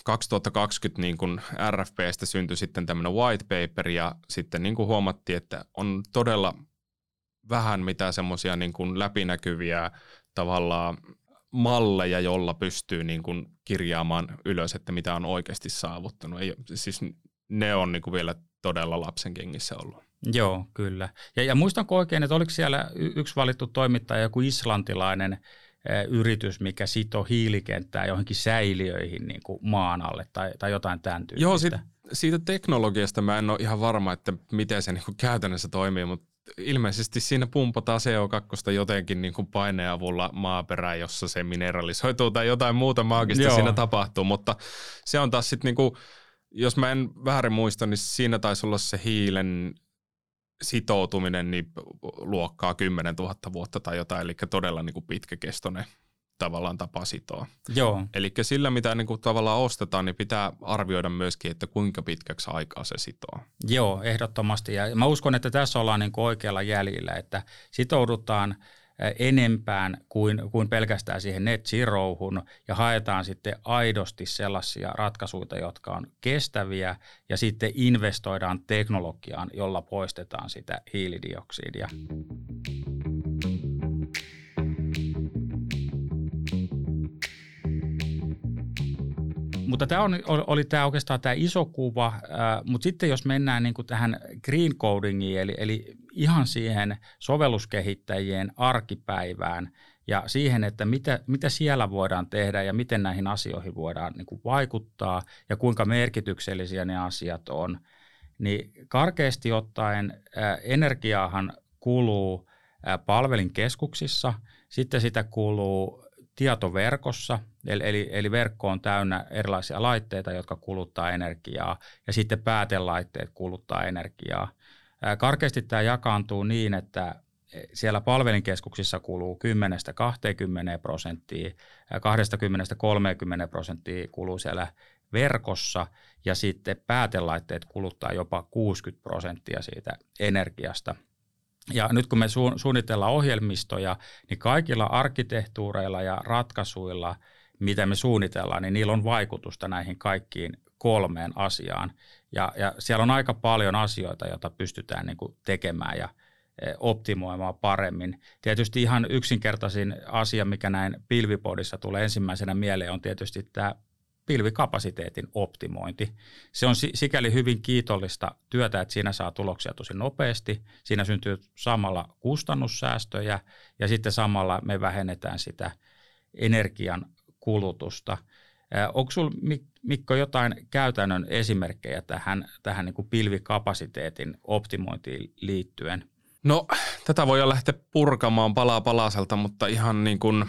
2020 0.05 1.01
niin 1.01 1.19
kuin 1.19 1.41
RFPstä 1.71 2.27
syntyi 2.27 2.57
sitten 2.57 2.87
tämmöinen 2.87 3.13
white 3.13 3.45
paper 3.45 3.89
ja 3.89 4.15
sitten 4.31 4.63
niin 4.63 4.75
kuin 4.75 4.87
huomattiin, 4.87 5.37
että 5.37 5.65
on 5.77 6.03
todella 6.13 6.55
vähän 7.49 7.81
mitä 7.81 8.13
semmoisia 8.13 8.57
niin 8.57 8.73
kuin 8.73 8.99
läpinäkyviä 8.99 9.91
tavallaan 10.35 10.99
malleja, 11.51 12.21
jolla 12.21 12.55
pystyy 12.55 13.05
niin 13.05 13.23
kuin 13.23 13.47
kirjaamaan 13.65 14.39
ylös, 14.45 14.75
että 14.75 14.93
mitä 14.93 15.15
on 15.15 15.25
oikeasti 15.25 15.71
saavuttanut. 15.71 16.41
Ei, 16.41 16.55
siis 16.75 17.01
ne 17.49 17.75
on 17.75 17.93
niin 17.93 18.03
kuin 18.03 18.15
vielä 18.15 18.35
todella 18.63 19.01
lapsen 19.01 19.35
kengissä 19.35 19.77
ollut. 19.77 20.05
Joo, 20.33 20.67
kyllä. 20.75 21.09
Ja, 21.37 21.43
ja 21.43 21.55
muistanko 21.55 21.97
oikein, 21.97 22.23
että 22.23 22.35
oliko 22.35 22.51
siellä 22.51 22.91
yksi 22.95 23.37
valittu 23.37 23.67
toimittaja, 23.67 24.23
joku 24.23 24.41
islantilainen– 24.41 25.39
yritys, 26.09 26.61
mikä 26.61 26.87
sitoo 26.87 27.25
hiilikenttää 27.25 28.07
johonkin 28.07 28.37
säiliöihin 28.37 29.29
niin 29.29 29.41
kuin 29.45 29.59
maan 29.63 30.03
alle 30.03 30.27
tai, 30.33 30.53
tai 30.59 30.71
jotain 30.71 31.01
tämän 31.01 31.27
tyyppistä. 31.27 31.43
Joo, 31.43 31.59
siitä, 31.59 31.79
siitä 32.13 32.39
teknologiasta 32.39 33.23
mä 33.23 33.39
en 33.39 33.51
ole 33.51 33.59
ihan 33.61 33.81
varma, 33.81 34.13
että 34.13 34.33
miten 34.53 34.83
se 34.83 34.93
niin 34.93 35.05
kuin 35.05 35.17
käytännössä 35.17 35.69
toimii, 35.69 36.05
mutta 36.05 36.35
ilmeisesti 36.59 37.21
siinä 37.21 37.47
pumpataan 37.47 38.01
CO2 38.01 38.71
jotenkin 38.71 39.23
niin 39.23 39.35
kuin 39.35 39.47
paineen 39.47 39.91
avulla 39.91 40.31
maaperään, 40.33 41.01
jossa 41.01 41.29
se 41.29 41.43
mineralisoituu 41.43 42.31
tai 42.31 42.47
jotain 42.47 42.77
muuta 42.77 43.03
maagista 43.03 43.45
Joo. 43.45 43.55
siinä 43.55 43.73
tapahtuu, 43.73 44.25
mutta 44.25 44.57
se 45.05 45.19
on 45.21 45.31
taas 45.31 45.51
sitten 45.51 45.69
niin 45.69 45.75
kuin, 45.75 45.91
jos 46.51 46.77
mä 46.77 46.93
en 46.93 47.11
väärin 47.25 47.53
muista, 47.53 47.87
niin 47.87 47.99
siinä 47.99 48.39
taisi 48.39 48.67
olla 48.67 48.79
se 48.79 49.01
hiilen 49.05 49.75
sitoutuminen 50.65 51.51
niin 51.51 51.73
luokkaa 52.17 52.75
10 52.75 53.15
000 53.19 53.35
vuotta 53.53 53.81
tai 53.81 53.97
jotain, 53.97 54.23
eli 54.23 54.35
todella 54.51 54.83
niin 54.83 54.95
kuin 54.95 55.07
pitkäkestoinen 55.07 55.85
tavallaan 56.39 56.79
tapa 56.79 57.05
sitoa. 57.05 57.47
Joo. 57.75 58.03
Eli 58.15 58.33
sillä, 58.43 58.71
mitä 58.71 58.95
niin 58.95 59.07
kuin 59.07 59.21
tavallaan 59.21 59.61
ostetaan, 59.61 60.05
niin 60.05 60.17
pitää 60.17 60.53
arvioida 60.63 61.09
myöskin, 61.09 61.51
että 61.51 61.67
kuinka 61.67 62.03
pitkäksi 62.03 62.51
aikaa 62.53 62.85
se 62.85 62.95
sitoo. 62.99 63.41
Joo, 63.69 64.03
ehdottomasti. 64.03 64.75
Ja 64.75 64.97
mä 64.97 65.07
uskon, 65.07 65.35
että 65.35 65.51
tässä 65.51 65.79
ollaan 65.81 66.01
niin 66.01 66.13
kuin 66.13 66.25
oikealla 66.25 66.63
jäljellä, 66.63 67.13
että 67.13 67.43
sitoudutaan– 67.71 68.55
enempään 69.19 69.97
kuin, 70.09 70.51
kuin 70.51 70.69
pelkästään 70.69 71.21
siihen 71.21 71.45
net 71.45 71.67
zerohun 71.67 72.43
ja 72.69 72.75
haetaan 72.75 73.25
sitten 73.25 73.55
aidosti 73.65 74.27
sellaisia 74.27 74.91
ratkaisuja, 74.91 75.59
jotka 75.61 75.91
on 75.91 76.07
kestäviä 76.21 76.97
ja 77.29 77.37
sitten 77.37 77.73
investoidaan 77.75 78.61
teknologiaan, 78.67 79.51
jolla 79.55 79.83
poistetaan 79.83 80.51
sitä 80.51 80.81
hiilidioksidia. 80.93 81.89
Mutta 89.67 89.87
tämä 89.87 90.03
oli 90.47 90.65
tämä 90.65 90.85
oikeastaan 90.85 91.21
tämä 91.21 91.33
iso 91.33 91.65
kuva, 91.65 92.13
mutta 92.65 92.83
sitten 92.83 93.09
jos 93.09 93.25
mennään 93.25 93.63
niin 93.63 93.75
kuin 93.75 93.87
tähän 93.87 94.21
green 94.45 94.75
codingiin, 94.75 95.41
eli, 95.41 95.55
eli 95.59 95.97
ihan 96.15 96.47
siihen 96.47 96.97
sovelluskehittäjien 97.19 98.53
arkipäivään 98.57 99.71
ja 100.07 100.23
siihen, 100.27 100.65
että 100.65 100.85
mitä, 100.85 101.21
mitä 101.27 101.49
siellä 101.49 101.91
voidaan 101.91 102.27
tehdä 102.27 102.63
ja 102.63 102.73
miten 102.73 103.03
näihin 103.03 103.27
asioihin 103.27 103.75
voidaan 103.75 104.13
niin 104.17 104.27
kuin 104.27 104.41
vaikuttaa 104.45 105.23
ja 105.49 105.57
kuinka 105.57 105.85
merkityksellisiä 105.85 106.85
ne 106.85 106.99
asiat 106.99 107.49
on, 107.49 107.81
niin 108.39 108.73
karkeasti 108.89 109.53
ottaen 109.53 110.23
energiaahan 110.63 111.53
kuluu 111.81 112.51
palvelinkeskuksissa, 113.07 114.35
sitten 114.69 115.01
sitä 115.01 115.25
kuluu 115.25 116.05
tietoverkossa, 116.37 117.39
eli, 117.67 117.83
eli, 117.89 118.09
eli 118.13 118.31
verkko 118.31 118.69
on 118.69 118.81
täynnä 118.81 119.27
erilaisia 119.31 119.83
laitteita, 119.83 120.33
jotka 120.33 120.57
kuluttaa 120.57 121.11
energiaa, 121.11 121.79
ja 122.07 122.13
sitten 122.13 122.43
päätelaitteet 122.43 123.31
kuluttaa 123.35 123.85
energiaa. 123.85 124.49
Karkeasti 125.19 125.63
tämä 125.63 125.83
jakaantuu 125.83 126.43
niin, 126.45 126.75
että 126.75 127.15
siellä 127.73 128.01
palvelinkeskuksissa 128.01 129.01
kuluu 129.01 129.39
10-20 130.77 130.79
prosenttia, 130.83 131.51
20-30 133.45 133.49
prosenttia 133.51 134.09
kuluu 134.13 134.39
siellä 134.39 134.67
verkossa 135.13 135.87
ja 136.25 136.35
sitten 136.35 136.77
päätelaitteet 136.87 137.65
kuluttaa 137.65 138.13
jopa 138.13 138.43
60 138.43 139.03
prosenttia 139.03 139.63
siitä 139.63 139.91
energiasta. 140.21 140.95
Ja 141.73 141.89
nyt 141.93 142.07
kun 142.07 142.19
me 142.19 142.27
suunnitellaan 142.57 143.13
ohjelmistoja, 143.13 143.97
niin 144.31 144.39
kaikilla 144.39 144.85
arkkitehtuureilla 144.85 146.03
ja 146.03 146.17
ratkaisuilla, 146.25 147.17
mitä 147.61 147.87
me 147.87 147.95
suunnitellaan, 147.95 148.63
niin 148.63 148.75
niillä 148.75 148.93
on 148.93 149.05
vaikutusta 149.05 149.69
näihin 149.69 149.99
kaikkiin 149.99 150.57
kolmeen 150.79 151.33
asiaan. 151.35 151.93
Ja, 152.33 152.53
ja 152.57 152.75
siellä 152.79 153.03
on 153.03 153.11
aika 153.11 153.35
paljon 153.35 153.75
asioita, 153.75 154.29
joita 154.29 154.51
pystytään 154.51 155.07
niin 155.07 155.17
kuin 155.17 155.37
tekemään 155.45 155.99
ja 155.99 156.09
e, 156.63 156.73
optimoimaan 156.81 157.55
paremmin. 157.55 158.21
Tietysti 158.43 158.83
ihan 158.83 159.07
yksinkertaisin 159.11 159.97
asia, 160.07 160.45
mikä 160.45 160.71
näin 160.71 160.97
pilvipodissa 161.09 161.79
tulee 161.79 162.03
ensimmäisenä 162.03 162.55
mieleen, 162.55 162.93
on 162.93 163.01
tietysti 163.01 163.49
tämä 163.53 163.75
pilvikapasiteetin 164.27 165.29
optimointi. 165.35 166.15
Se 166.53 166.67
on 166.67 166.75
sikäli 166.95 167.33
hyvin 167.33 167.63
kiitollista 167.63 168.35
työtä, 168.51 168.81
että 168.81 168.95
siinä 168.95 169.13
saa 169.13 169.31
tuloksia 169.31 169.75
tosi 169.75 169.95
nopeasti. 169.95 170.63
Siinä 170.85 171.05
syntyy 171.05 171.39
samalla 171.55 172.17
kustannussäästöjä 172.21 173.41
ja 173.79 173.89
sitten 173.89 174.13
samalla 174.13 174.61
me 174.65 174.81
vähennetään 174.81 175.39
sitä 175.39 175.71
energian 176.35 177.07
kulutusta. 177.41 178.19
Onko 178.95 179.11
sinulla 179.11 179.35
Mikko 179.83 180.15
jotain 180.15 180.55
käytännön 180.71 181.27
esimerkkejä 181.29 182.03
tähän, 182.03 182.45
tähän 182.63 182.85
niin 182.85 182.95
kuin 182.95 183.09
pilvikapasiteetin 183.09 184.37
optimointiin 184.45 185.33
liittyen? 185.41 186.05
No 186.43 186.67
tätä 187.05 187.27
voi 187.27 187.49
lähteä 187.49 187.75
purkamaan 187.91 188.55
palaa 188.55 188.81
palaselta, 188.81 189.37
mutta 189.37 189.67
ihan 189.67 190.05
niin 190.05 190.19
kuin, 190.19 190.45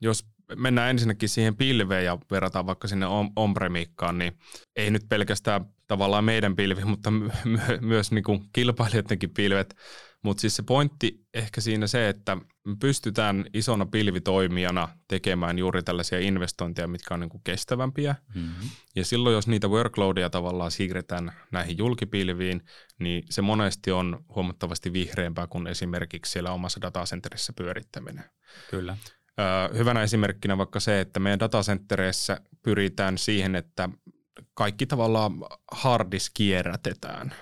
jos 0.00 0.26
mennään 0.56 0.90
ensinnäkin 0.90 1.28
siihen 1.28 1.56
pilveen 1.56 2.04
ja 2.04 2.18
verrataan 2.30 2.66
vaikka 2.66 2.88
sinne 2.88 3.06
ompremikkaan, 3.36 4.18
niin 4.18 4.38
ei 4.76 4.90
nyt 4.90 5.08
pelkästään 5.08 5.64
tavallaan 5.86 6.24
meidän 6.24 6.56
pilvi, 6.56 6.84
mutta 6.84 7.10
my- 7.10 7.30
my- 7.44 7.78
myös 7.80 8.12
niin 8.12 8.24
kuin 8.24 8.40
kilpailijoidenkin 8.52 9.30
pilvet. 9.30 9.76
Mutta 10.22 10.40
siis 10.40 10.56
se 10.56 10.62
pointti 10.62 11.26
ehkä 11.34 11.60
siinä 11.60 11.86
se, 11.86 12.08
että 12.08 12.36
me 12.36 12.76
pystytään 12.80 13.44
isona 13.54 13.86
pilvitoimijana 13.86 14.88
tekemään 15.08 15.58
juuri 15.58 15.82
tällaisia 15.82 16.18
investointeja, 16.18 16.88
mitkä 16.88 17.14
on 17.14 17.20
niin 17.20 17.30
kuin 17.30 17.40
kestävämpiä. 17.44 18.14
Mm-hmm. 18.34 18.70
Ja 18.96 19.04
silloin, 19.04 19.34
jos 19.34 19.48
niitä 19.48 19.68
workloadia 19.68 20.30
tavallaan 20.30 20.70
siirretään 20.70 21.32
näihin 21.52 21.78
julkipilviin, 21.78 22.62
niin 22.98 23.22
se 23.30 23.42
monesti 23.42 23.90
on 23.90 24.24
huomattavasti 24.34 24.92
vihreämpää 24.92 25.46
kuin 25.46 25.66
esimerkiksi 25.66 26.32
siellä 26.32 26.52
omassa 26.52 26.80
datacenterissä 26.80 27.52
pyörittäminen. 27.52 28.24
Kyllä. 28.70 28.96
Hyvänä 29.74 30.02
esimerkkinä 30.02 30.58
vaikka 30.58 30.80
se, 30.80 31.00
että 31.00 31.20
meidän 31.20 31.40
datacentereissä 31.40 32.40
pyritään 32.62 33.18
siihen, 33.18 33.54
että 33.54 33.88
kaikki 34.54 34.86
tavallaan 34.86 35.32
hardis 35.72 36.30
kierrätetään. 36.30 37.34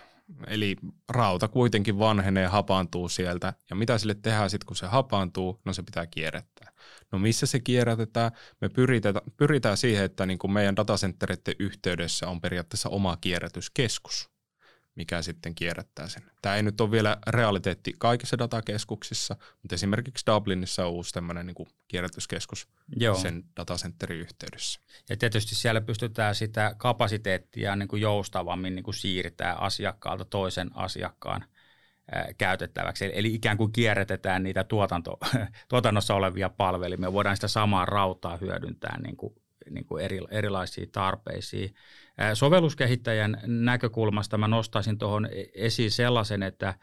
Eli 0.46 0.76
rauta 1.08 1.48
kuitenkin 1.48 1.98
vanhenee 1.98 2.46
hapaantuu 2.46 3.08
sieltä. 3.08 3.54
Ja 3.70 3.76
mitä 3.76 3.98
sille 3.98 4.14
tehdään 4.14 4.50
sitten, 4.50 4.66
kun 4.66 4.76
se 4.76 4.86
hapaantuu? 4.86 5.60
No 5.64 5.72
se 5.72 5.82
pitää 5.82 6.06
kierrättää. 6.06 6.72
No 7.12 7.18
missä 7.18 7.46
se 7.46 7.60
kierrätetään? 7.60 8.30
Me 8.60 8.68
pyritään, 8.68 9.14
pyritään 9.36 9.76
siihen, 9.76 10.04
että 10.04 10.26
niin 10.26 10.38
kuin 10.38 10.50
meidän 10.50 10.76
datacenteritten 10.76 11.54
yhteydessä 11.58 12.28
on 12.28 12.40
periaatteessa 12.40 12.88
oma 12.88 13.16
kierrätyskeskus 13.16 14.35
mikä 14.96 15.22
sitten 15.22 15.54
kierrättää 15.54 16.08
sen. 16.08 16.22
Tämä 16.42 16.56
ei 16.56 16.62
nyt 16.62 16.80
ole 16.80 16.90
vielä 16.90 17.16
realiteetti 17.26 17.92
kaikissa 17.98 18.38
datakeskuksissa, 18.38 19.36
mutta 19.62 19.74
esimerkiksi 19.74 20.26
Dublinissa 20.26 20.86
on 20.86 20.92
uusi 20.92 21.12
tämmöinen 21.12 21.46
niin 21.46 21.68
kierrätyskeskus 21.88 22.68
Joo. 22.96 23.14
sen 23.14 23.44
datacenterin 23.56 24.20
yhteydessä. 24.20 24.80
Ja 25.08 25.16
tietysti 25.16 25.54
siellä 25.54 25.80
pystytään 25.80 26.34
sitä 26.34 26.74
kapasiteettia 26.78 27.76
niin 27.76 27.88
kuin 27.88 28.02
joustavammin 28.02 28.74
niin 28.74 28.84
kuin 28.84 28.94
siirtää 28.94 29.54
asiakkaalta 29.54 30.24
toisen 30.24 30.70
asiakkaan 30.74 31.44
käytettäväksi. 32.38 33.10
Eli 33.14 33.34
ikään 33.34 33.56
kuin 33.56 33.72
kierrätetään 33.72 34.42
niitä 34.42 34.64
tuotanto, 34.64 35.18
tuotannossa 35.68 36.14
olevia 36.14 36.48
palvelimia. 36.48 37.12
Voidaan 37.12 37.36
sitä 37.36 37.48
samaa 37.48 37.86
rautaa 37.86 38.36
hyödyntää 38.36 38.98
niin 39.02 39.16
kuin 39.16 39.34
niin 39.70 39.86
kuin 39.86 40.04
eri, 40.04 40.20
erilaisiin 40.30 40.90
tarpeisiin. 40.90 41.74
Sovelluskehittäjän 42.34 43.40
näkökulmasta 43.46 44.38
mä 44.38 44.48
nostaisin 44.48 44.98
tuohon 44.98 45.26
e-, 45.26 45.44
esiin 45.54 45.90
sellaisen, 45.90 46.42
että 46.42 46.74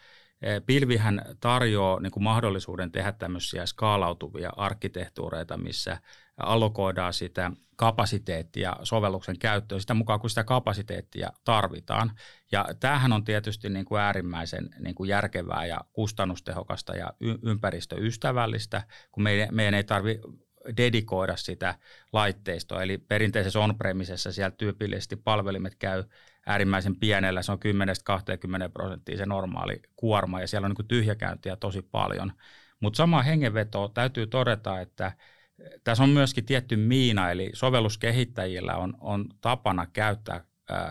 Pilvihän 0.66 1.22
tarjoaa 1.40 2.00
niin 2.00 2.12
kuin 2.12 2.24
mahdollisuuden 2.24 2.92
tehdä 2.92 3.12
tämmöisiä 3.12 3.66
skaalautuvia 3.66 4.50
arkkitehtuureita, 4.58 5.58
missä 5.58 5.98
allokoidaan 6.38 7.14
sitä 7.14 7.52
kapasiteettia 7.76 8.76
sovelluksen 8.84 9.40
käyttöön 9.40 9.82
sitä 9.82 9.94
mukaan, 9.94 10.20
kun 10.20 10.30
sitä 10.30 10.44
kapasiteettia 10.44 11.30
tarvitaan. 11.44 12.12
Ja 12.52 12.66
tämähän 12.80 13.14
on 13.14 13.24
tietysti 13.24 13.70
niin 13.70 13.86
kuin 13.86 14.02
äärimmäisen 14.02 14.70
niin 14.80 14.96
kuin 14.96 15.08
järkevää 15.08 15.66
ja 15.66 15.82
kustannustehokasta 15.94 16.96
ja 16.96 17.14
ympäristöystävällistä, 17.44 18.84
kun 19.12 19.24
meidän, 19.24 19.50
meidän 19.52 19.74
ei 19.74 19.84
tarvitse 19.84 20.28
dedikoida 20.78 21.36
sitä 21.36 21.76
laitteistoa. 22.14 22.84
Eli 22.84 22.98
perinteisessä 22.98 23.60
on-premisessä 23.60 24.32
siellä 24.32 24.52
tyypillisesti 24.52 25.16
palvelimet 25.16 25.76
käy 25.76 26.04
äärimmäisen 26.46 26.96
pienellä, 26.96 27.42
se 27.42 27.52
on 27.52 27.60
10-20 28.68 28.72
prosenttia 28.74 29.18
se 29.18 29.26
normaali 29.26 29.82
kuorma 29.96 30.42
ja 30.42 30.48
siellä 30.48 30.66
on 30.66 30.76
niin 30.78 30.88
tyhjäkäyntiä 30.88 31.56
tosi 31.56 31.82
paljon. 31.82 32.34
Mutta 32.80 32.98
sama 32.98 33.22
hengenveto 33.22 33.88
täytyy 33.88 34.28
todeta, 34.28 34.82
että 34.82 35.12
tässä 35.84 36.04
on 36.04 36.10
myöskin 36.10 36.46
tietty 36.46 36.76
miina, 36.76 37.32
eli 37.32 37.50
sovelluskehittäjillä 37.54 38.76
on, 38.76 38.94
on 39.00 39.26
tapana 39.42 39.86
käyttää 39.94 40.44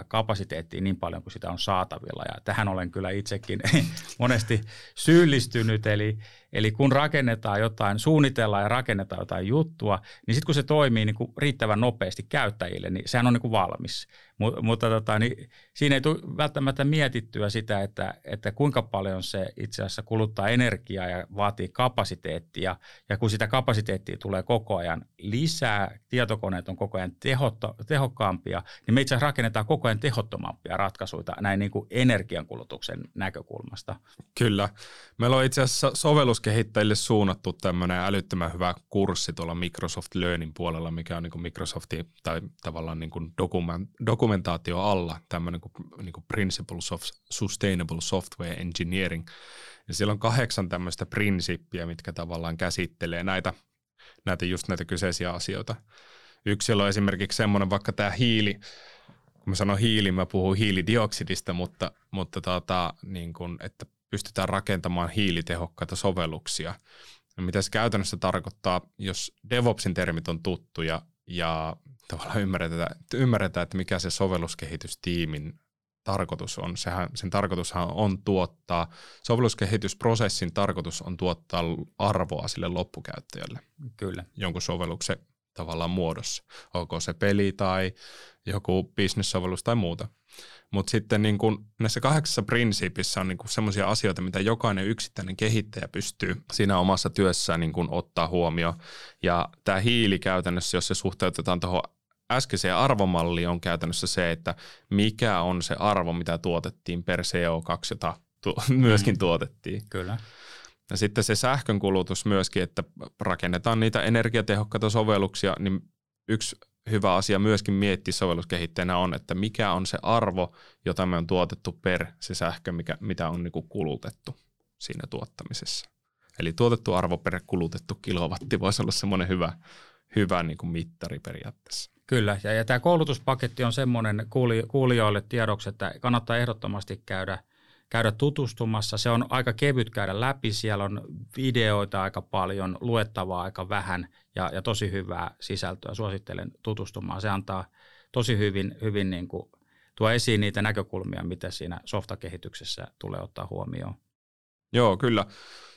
kapasiteettia 0.08 0.80
niin 0.80 0.96
paljon 0.96 1.22
kuin 1.22 1.32
sitä 1.32 1.50
on 1.50 1.58
saatavilla. 1.58 2.24
Ja 2.28 2.40
tähän 2.44 2.68
olen 2.68 2.90
kyllä 2.90 3.10
itsekin 3.10 3.60
monesti 4.18 4.60
syyllistynyt. 4.94 5.86
Eli, 5.86 6.18
eli 6.52 6.72
kun 6.72 6.92
rakennetaan 6.92 7.60
jotain, 7.60 7.98
suunnitellaan 7.98 8.62
ja 8.62 8.68
rakennetaan 8.68 9.20
jotain 9.20 9.46
juttua, 9.46 9.98
niin 10.26 10.34
sitten 10.34 10.46
kun 10.46 10.54
se 10.54 10.62
toimii 10.62 11.04
niin 11.04 11.14
kuin 11.14 11.32
riittävän 11.38 11.80
nopeasti 11.80 12.22
käyttäjille, 12.22 12.90
niin 12.90 13.08
sehän 13.08 13.26
on 13.26 13.32
niin 13.32 13.40
kuin 13.40 13.52
valmis. 13.52 14.08
Mut, 14.38 14.62
mutta 14.62 14.88
tota, 14.88 15.18
niin 15.18 15.50
siinä 15.74 15.94
ei 15.94 16.00
tule 16.00 16.18
välttämättä 16.36 16.84
mietittyä 16.84 17.50
sitä, 17.50 17.82
että, 17.82 18.14
että 18.24 18.52
kuinka 18.52 18.82
paljon 18.82 19.22
se 19.22 19.52
itse 19.56 19.82
asiassa 19.82 20.02
kuluttaa 20.02 20.48
energiaa 20.48 21.06
ja 21.06 21.26
vaatii 21.36 21.68
kapasiteettia. 21.68 22.76
Ja 23.08 23.16
kun 23.16 23.30
sitä 23.30 23.46
kapasiteettia 23.46 24.16
tulee 24.16 24.42
koko 24.42 24.76
ajan 24.76 25.04
lisää, 25.18 25.98
tietokoneet 26.08 26.68
on 26.68 26.76
koko 26.76 26.98
ajan 26.98 27.12
tehotto, 27.20 27.74
tehokkaampia, 27.86 28.62
niin 28.86 28.94
me 28.94 29.00
itse 29.00 29.14
asiassa 29.14 29.26
rakennetaan 29.26 29.66
koko 29.66 29.88
ajan 29.88 30.00
tehottomampia 30.00 30.76
ratkaisuja 30.76 31.22
näin 31.40 31.58
niin 31.58 31.70
kuin 31.70 31.86
energiankulutuksen 31.90 33.00
näkökulmasta. 33.14 33.96
Kyllä. 34.38 34.68
Meillä 35.18 35.36
on 35.36 35.44
itse 35.44 35.62
asiassa 35.62 35.90
sovelluskehittäjille 36.42 36.94
suunnattu 36.94 37.52
tämmöinen 37.52 37.98
älyttömän 37.98 38.52
hyvä 38.52 38.74
kurssi 38.90 39.32
tuolla 39.32 39.54
Microsoft 39.54 40.14
Learning 40.14 40.52
puolella, 40.54 40.90
mikä 40.90 41.16
on 41.16 41.22
niin 41.22 41.30
kuin 41.30 41.42
Microsoftin 41.42 42.04
tai 42.22 42.40
tavallaan 42.62 42.98
niin 42.98 43.10
kuin 43.10 43.32
dokument, 43.38 43.90
dokumentaatio 44.06 44.80
alla 44.80 45.20
tämmöinen 45.28 45.60
kuin, 45.60 45.72
niin 46.02 46.12
kuin 46.12 46.24
Principles 46.28 46.92
of 46.92 47.02
Sustainable 47.30 48.00
Software 48.00 48.54
Engineering. 48.54 49.26
Ja 49.88 49.94
siellä 49.94 50.12
on 50.12 50.18
kahdeksan 50.18 50.68
tämmöistä 50.68 51.06
prinsiippiä, 51.06 51.86
mitkä 51.86 52.12
tavallaan 52.12 52.56
käsittelee 52.56 53.24
näitä, 53.24 53.54
näitä 54.24 54.44
just 54.44 54.68
näitä 54.68 54.84
kyseisiä 54.84 55.32
asioita. 55.32 55.76
Yksi 56.46 56.72
on 56.72 56.88
esimerkiksi 56.88 57.36
semmoinen, 57.36 57.70
vaikka 57.70 57.92
tämä 57.92 58.10
hiili, 58.10 58.54
kun 59.32 59.50
mä 59.50 59.54
sanon 59.54 59.78
hiili, 59.78 60.12
mä 60.12 60.26
puhun 60.26 60.56
hiilidioksidista, 60.56 61.52
mutta, 61.52 61.92
mutta 62.10 62.40
tota, 62.40 62.94
niin 63.02 63.32
kun, 63.32 63.58
että 63.60 63.86
pystytään 64.12 64.48
rakentamaan 64.48 65.10
hiilitehokkaita 65.10 65.96
sovelluksia. 65.96 66.74
Ja 67.36 67.42
mitä 67.42 67.62
se 67.62 67.70
käytännössä 67.70 68.16
tarkoittaa, 68.16 68.80
jos 68.98 69.32
DevOpsin 69.50 69.94
termit 69.94 70.28
on 70.28 70.42
tuttuja 70.42 71.02
ja 71.26 71.76
tavallaan 72.08 72.40
ymmärretään, 72.40 72.96
ymmärretään, 73.14 73.62
että 73.62 73.76
mikä 73.76 73.98
se 73.98 74.10
sovelluskehitystiimin 74.10 75.60
tarkoitus 76.04 76.58
on. 76.58 76.76
Sehän, 76.76 77.08
sen 77.14 77.30
tarkoitushan 77.30 77.92
on 77.92 78.22
tuottaa, 78.22 78.90
sovelluskehitysprosessin 79.26 80.54
tarkoitus 80.54 81.02
on 81.02 81.16
tuottaa 81.16 81.62
arvoa 81.98 82.48
sille 82.48 82.68
loppukäyttäjälle. 82.68 83.60
Kyllä. 83.96 84.24
Jonkun 84.36 84.62
sovelluksen 84.62 85.16
tavallaan 85.54 85.90
muodossa. 85.90 86.44
Onko 86.74 87.00
se 87.00 87.14
peli 87.14 87.52
tai 87.52 87.92
joku 88.46 88.92
business-sovellus 88.96 89.62
tai 89.62 89.74
muuta. 89.74 90.08
Mutta 90.70 90.90
sitten 90.90 91.22
niin 91.22 91.38
kun 91.38 91.66
näissä 91.80 92.00
kahdeksassa 92.00 92.42
prinsiipissä 92.42 93.20
on 93.20 93.28
niin 93.28 93.38
semmoisia 93.46 93.88
asioita, 93.88 94.22
mitä 94.22 94.40
jokainen 94.40 94.86
yksittäinen 94.86 95.36
kehittäjä 95.36 95.88
pystyy 95.88 96.42
siinä 96.52 96.78
omassa 96.78 97.10
työssään 97.10 97.60
niin 97.60 97.72
kun 97.72 97.88
ottaa 97.90 98.28
huomioon. 98.28 98.74
Ja 99.22 99.48
tämä 99.64 99.80
hiili 99.80 100.18
käytännössä, 100.18 100.76
jos 100.76 100.86
se 100.86 100.94
suhteutetaan 100.94 101.60
tuohon 101.60 101.82
äskeiseen 102.32 102.76
arvomalliin, 102.76 103.48
on 103.48 103.60
käytännössä 103.60 104.06
se, 104.06 104.30
että 104.30 104.54
mikä 104.90 105.40
on 105.40 105.62
se 105.62 105.76
arvo, 105.78 106.12
mitä 106.12 106.38
tuotettiin 106.38 107.04
per 107.04 107.20
CO2, 107.20 107.78
jota 107.90 108.16
tu- 108.42 108.54
myöskin 108.76 109.14
mm. 109.14 109.18
tuotettiin. 109.18 109.82
Kyllä. 109.90 110.18
Ja 110.90 110.96
sitten 110.96 111.24
se 111.24 111.34
sähkön 111.34 111.78
kulutus 111.78 112.26
myöskin, 112.26 112.62
että 112.62 112.84
rakennetaan 113.20 113.80
niitä 113.80 114.02
energiatehokkaita 114.02 114.90
sovelluksia, 114.90 115.56
niin 115.58 115.80
yksi 116.28 116.56
hyvä 116.90 117.14
asia 117.14 117.38
myöskin 117.38 117.74
miettiä 117.74 118.12
sovelluskehittäjänä 118.12 118.96
on, 118.96 119.14
että 119.14 119.34
mikä 119.34 119.72
on 119.72 119.86
se 119.86 119.98
arvo, 120.02 120.56
jota 120.84 121.06
me 121.06 121.16
on 121.16 121.26
tuotettu 121.26 121.72
per 121.72 122.06
se 122.20 122.34
sähkö, 122.34 122.72
mikä, 122.72 122.98
mitä 123.00 123.28
on 123.28 123.42
niin 123.42 123.68
kulutettu 123.68 124.36
siinä 124.78 125.06
tuottamisessa. 125.10 125.90
Eli 126.38 126.52
tuotettu 126.52 126.94
arvo 126.94 127.18
per 127.18 127.40
kulutettu 127.46 127.94
kilowatti 127.94 128.60
voisi 128.60 128.82
olla 128.82 128.92
semmoinen 128.92 129.28
hyvä, 129.28 129.52
hyvä 130.16 130.42
niin 130.42 130.58
kuin 130.58 130.70
mittari 130.70 131.18
periaatteessa. 131.18 131.90
Kyllä, 132.06 132.40
ja, 132.44 132.52
ja 132.52 132.64
tämä 132.64 132.80
koulutuspaketti 132.80 133.64
on 133.64 133.72
semmoinen 133.72 134.26
kuuli, 134.30 134.62
kuulijoille 134.68 135.24
tiedoksi, 135.28 135.68
että 135.68 135.94
kannattaa 136.00 136.36
ehdottomasti 136.36 137.02
käydä– 137.06 137.38
käydä 137.92 138.12
tutustumassa. 138.12 138.98
Se 138.98 139.10
on 139.10 139.26
aika 139.30 139.52
kevyt 139.52 139.90
käydä 139.90 140.20
läpi, 140.20 140.52
siellä 140.52 140.84
on 140.84 141.02
videoita 141.36 142.02
aika 142.02 142.22
paljon, 142.22 142.78
luettavaa 142.80 143.42
aika 143.42 143.68
vähän 143.68 144.08
ja, 144.34 144.50
ja 144.52 144.62
tosi 144.62 144.92
hyvää 144.92 145.34
sisältöä. 145.40 145.94
Suosittelen 145.94 146.50
tutustumaan. 146.62 147.20
Se 147.20 147.28
antaa 147.28 147.64
tosi 148.12 148.38
hyvin, 148.38 148.74
hyvin 148.82 149.10
niin 149.10 149.28
kuin 149.28 149.50
tuo 149.96 150.10
esiin 150.10 150.40
niitä 150.40 150.62
näkökulmia, 150.62 151.22
mitä 151.22 151.50
siinä 151.50 151.80
softakehityksessä 151.84 152.86
tulee 152.98 153.20
ottaa 153.20 153.46
huomioon. 153.50 153.94
Joo, 154.72 154.96
kyllä. 154.96 155.26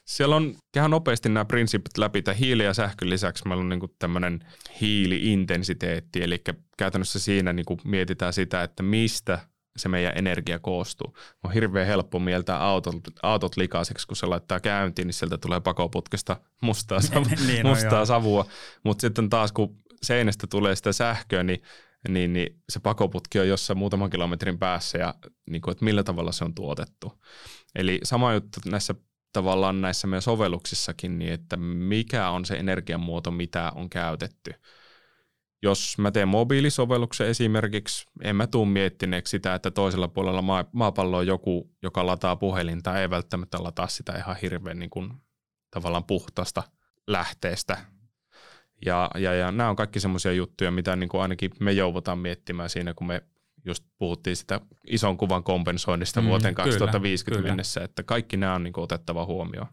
Siellä 0.05 0.35
on 0.35 0.55
ihan 0.77 0.91
nopeasti 0.91 1.29
nämä 1.29 1.45
prinsipit 1.45 1.97
läpi. 1.97 2.21
Tämä 2.21 2.35
hiili 2.35 2.63
ja 2.63 2.73
sähkön 2.73 3.09
lisäksi 3.09 3.47
meillä 3.47 3.61
on 3.61 3.69
niin 3.69 3.95
tämmöinen 3.99 4.39
hiiliintensiteetti, 4.81 6.23
eli 6.23 6.41
käytännössä 6.77 7.19
siinä 7.19 7.53
niin 7.53 7.65
mietitään 7.83 8.33
sitä, 8.33 8.63
että 8.63 8.83
mistä 8.83 9.39
se 9.77 9.89
meidän 9.89 10.13
energia 10.15 10.59
koostuu. 10.59 11.17
On 11.43 11.51
hirveän 11.51 11.87
helppo 11.87 12.19
mieltää 12.19 12.59
autot, 12.59 12.95
autot 13.23 13.57
likaiseksi, 13.57 14.07
kun 14.07 14.17
se 14.17 14.25
laittaa 14.25 14.59
käyntiin, 14.59 15.07
niin 15.07 15.13
sieltä 15.13 15.37
tulee 15.37 15.59
pakoputkesta 15.59 16.37
mustaa, 16.61 17.01
savu, 17.13 17.25
niin, 17.47 17.67
mustaa 17.67 17.99
no, 17.99 18.05
savua. 18.05 18.45
Mutta 18.83 19.01
sitten 19.01 19.29
taas, 19.29 19.51
kun 19.51 19.77
seinästä 20.03 20.47
tulee 20.47 20.75
sitä 20.75 20.93
sähköä, 20.93 21.43
niin, 21.43 21.61
niin, 22.09 22.33
niin 22.33 22.61
se 22.69 22.79
pakoputki 22.79 23.39
on 23.39 23.47
jossain 23.47 23.77
muutaman 23.77 24.09
kilometrin 24.09 24.59
päässä 24.59 24.97
ja 24.97 25.13
niin 25.49 25.61
kuin, 25.61 25.71
että 25.71 25.85
millä 25.85 26.03
tavalla 26.03 26.31
se 26.31 26.45
on 26.45 26.55
tuotettu. 26.55 27.21
Eli 27.75 27.99
sama 28.03 28.33
juttu 28.33 28.59
näissä 28.65 28.95
tavallaan 29.33 29.81
näissä 29.81 30.07
meidän 30.07 30.21
sovelluksissakin, 30.21 31.19
niin 31.19 31.33
että 31.33 31.57
mikä 31.57 32.29
on 32.29 32.45
se 32.45 32.55
energiamuoto, 32.55 33.31
mitä 33.31 33.71
on 33.75 33.89
käytetty. 33.89 34.53
Jos 35.61 35.97
mä 35.97 36.11
teen 36.11 36.27
mobiilisovelluksen 36.27 37.27
esimerkiksi, 37.27 38.05
en 38.21 38.35
mä 38.35 38.47
tuu 38.47 38.65
miettineeksi 38.65 39.31
sitä, 39.31 39.55
että 39.55 39.71
toisella 39.71 40.07
puolella 40.07 40.41
maa, 40.41 40.65
maapalloa 40.71 41.19
on 41.19 41.27
joku, 41.27 41.71
joka 41.83 42.05
lataa 42.05 42.35
puhelinta, 42.35 42.99
ei 42.99 43.09
välttämättä 43.09 43.63
lataa 43.63 43.87
sitä 43.87 44.17
ihan 44.17 44.35
hirveän 44.41 44.79
niin 44.79 44.89
kuin, 44.89 45.13
tavallaan 45.71 46.03
puhtaasta 46.03 46.63
lähteestä. 47.07 47.77
Ja, 48.85 49.11
ja, 49.15 49.33
ja 49.33 49.51
nämä 49.51 49.69
on 49.69 49.75
kaikki 49.75 49.99
semmoisia 49.99 50.31
juttuja, 50.31 50.71
mitä 50.71 50.95
niin 50.95 51.09
kuin 51.09 51.21
ainakin 51.21 51.51
me 51.59 51.71
joudutaan 51.71 52.19
miettimään 52.19 52.69
siinä, 52.69 52.93
kun 52.93 53.07
me 53.07 53.21
just 53.65 53.83
puhuttiin 53.97 54.35
sitä 54.35 54.61
ison 54.87 55.17
kuvan 55.17 55.43
kompensoinnista 55.43 56.21
mm, 56.21 56.27
vuoteen 56.27 56.55
2050 56.55 57.39
kyllä, 57.41 57.51
mennessä, 57.51 57.83
että 57.83 58.03
kaikki 58.03 58.37
nämä 58.37 58.55
on 58.55 58.63
niin 58.63 58.73
kuin 58.73 58.83
otettava 58.83 59.25
huomioon. 59.25 59.67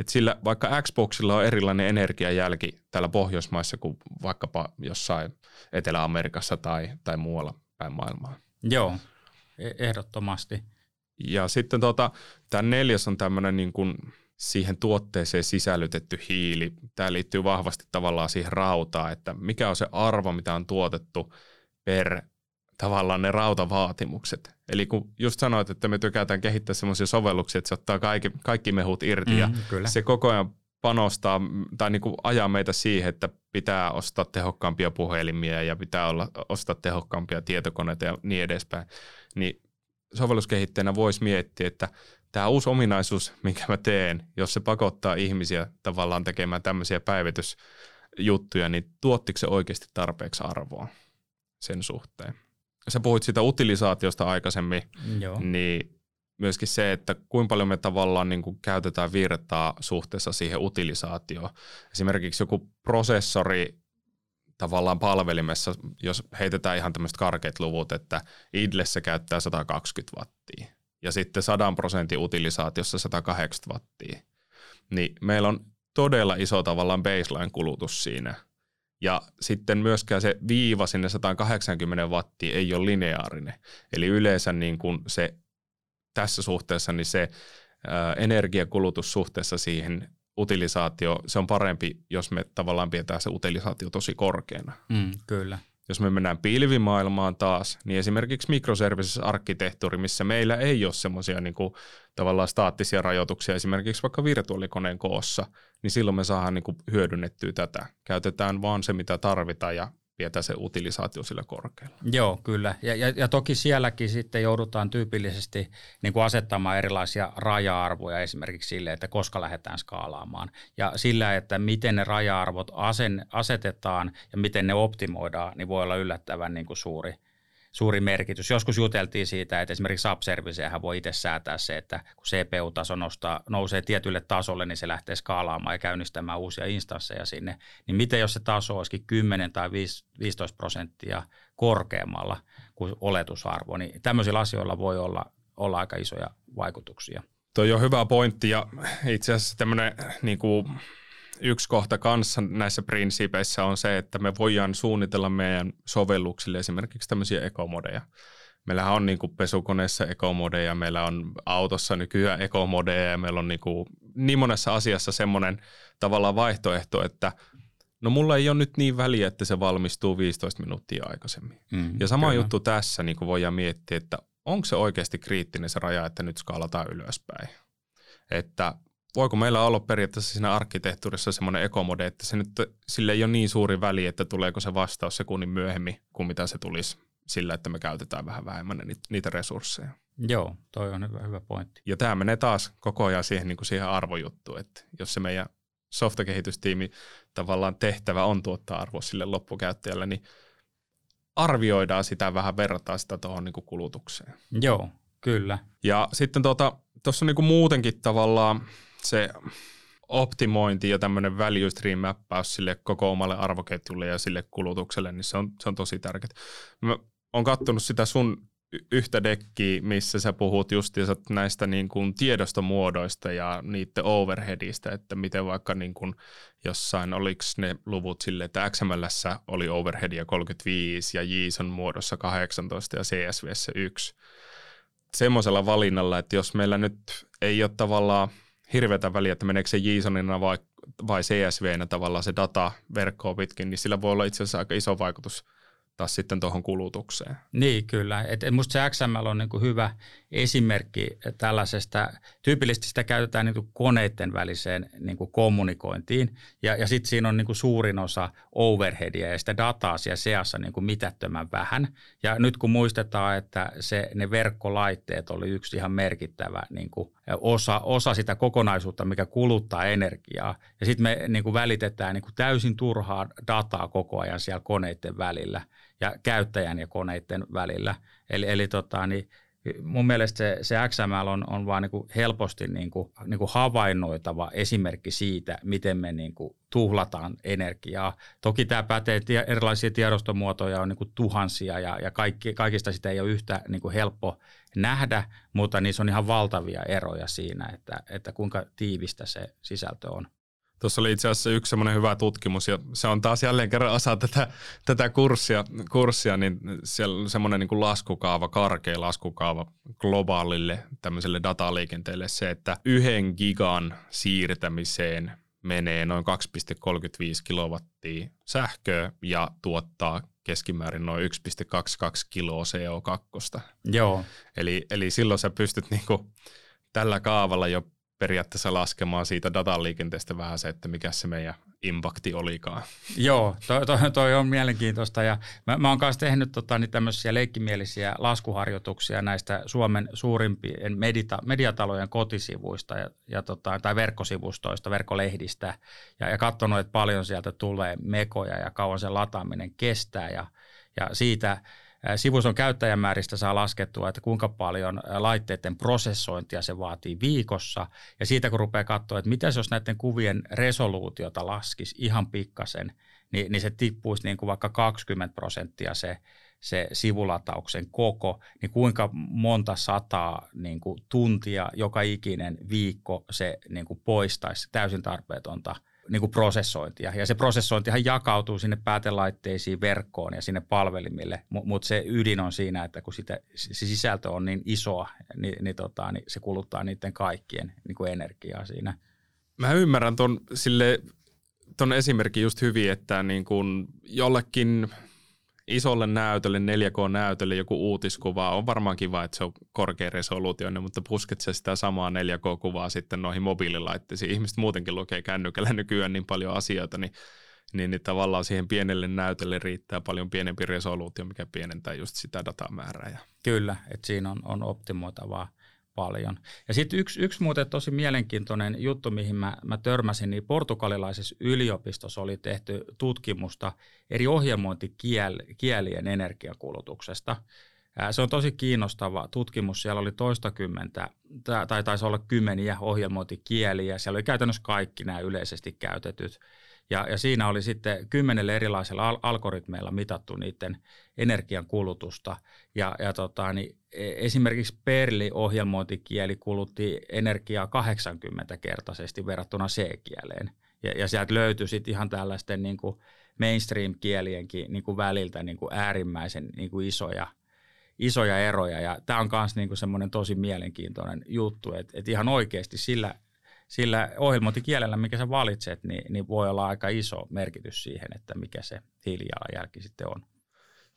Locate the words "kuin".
3.76-3.96, 13.72-13.94, 32.02-32.14, 58.42-58.58, 84.78-84.98, 106.62-106.76, 116.12-116.24, 126.66-126.76, 142.74-142.94, 150.38-150.66, 159.18-159.36, 163.60-163.86, 173.16-173.28, 186.12-186.26, 193.56-193.66, 221.88-222.14, 225.94-226.14, 282.90-283.12, 283.38-283.50, 286.34-286.56, 290.96-291.12, 293.80-293.94, 307.68-307.80, 364.36-364.46, 370.80-371.02, 373.86-374.00, 376.20-376.30, 387.94-388.12, 452.76-452.96, 454.82-454.96, 455.56-455.72, 456.70-456.88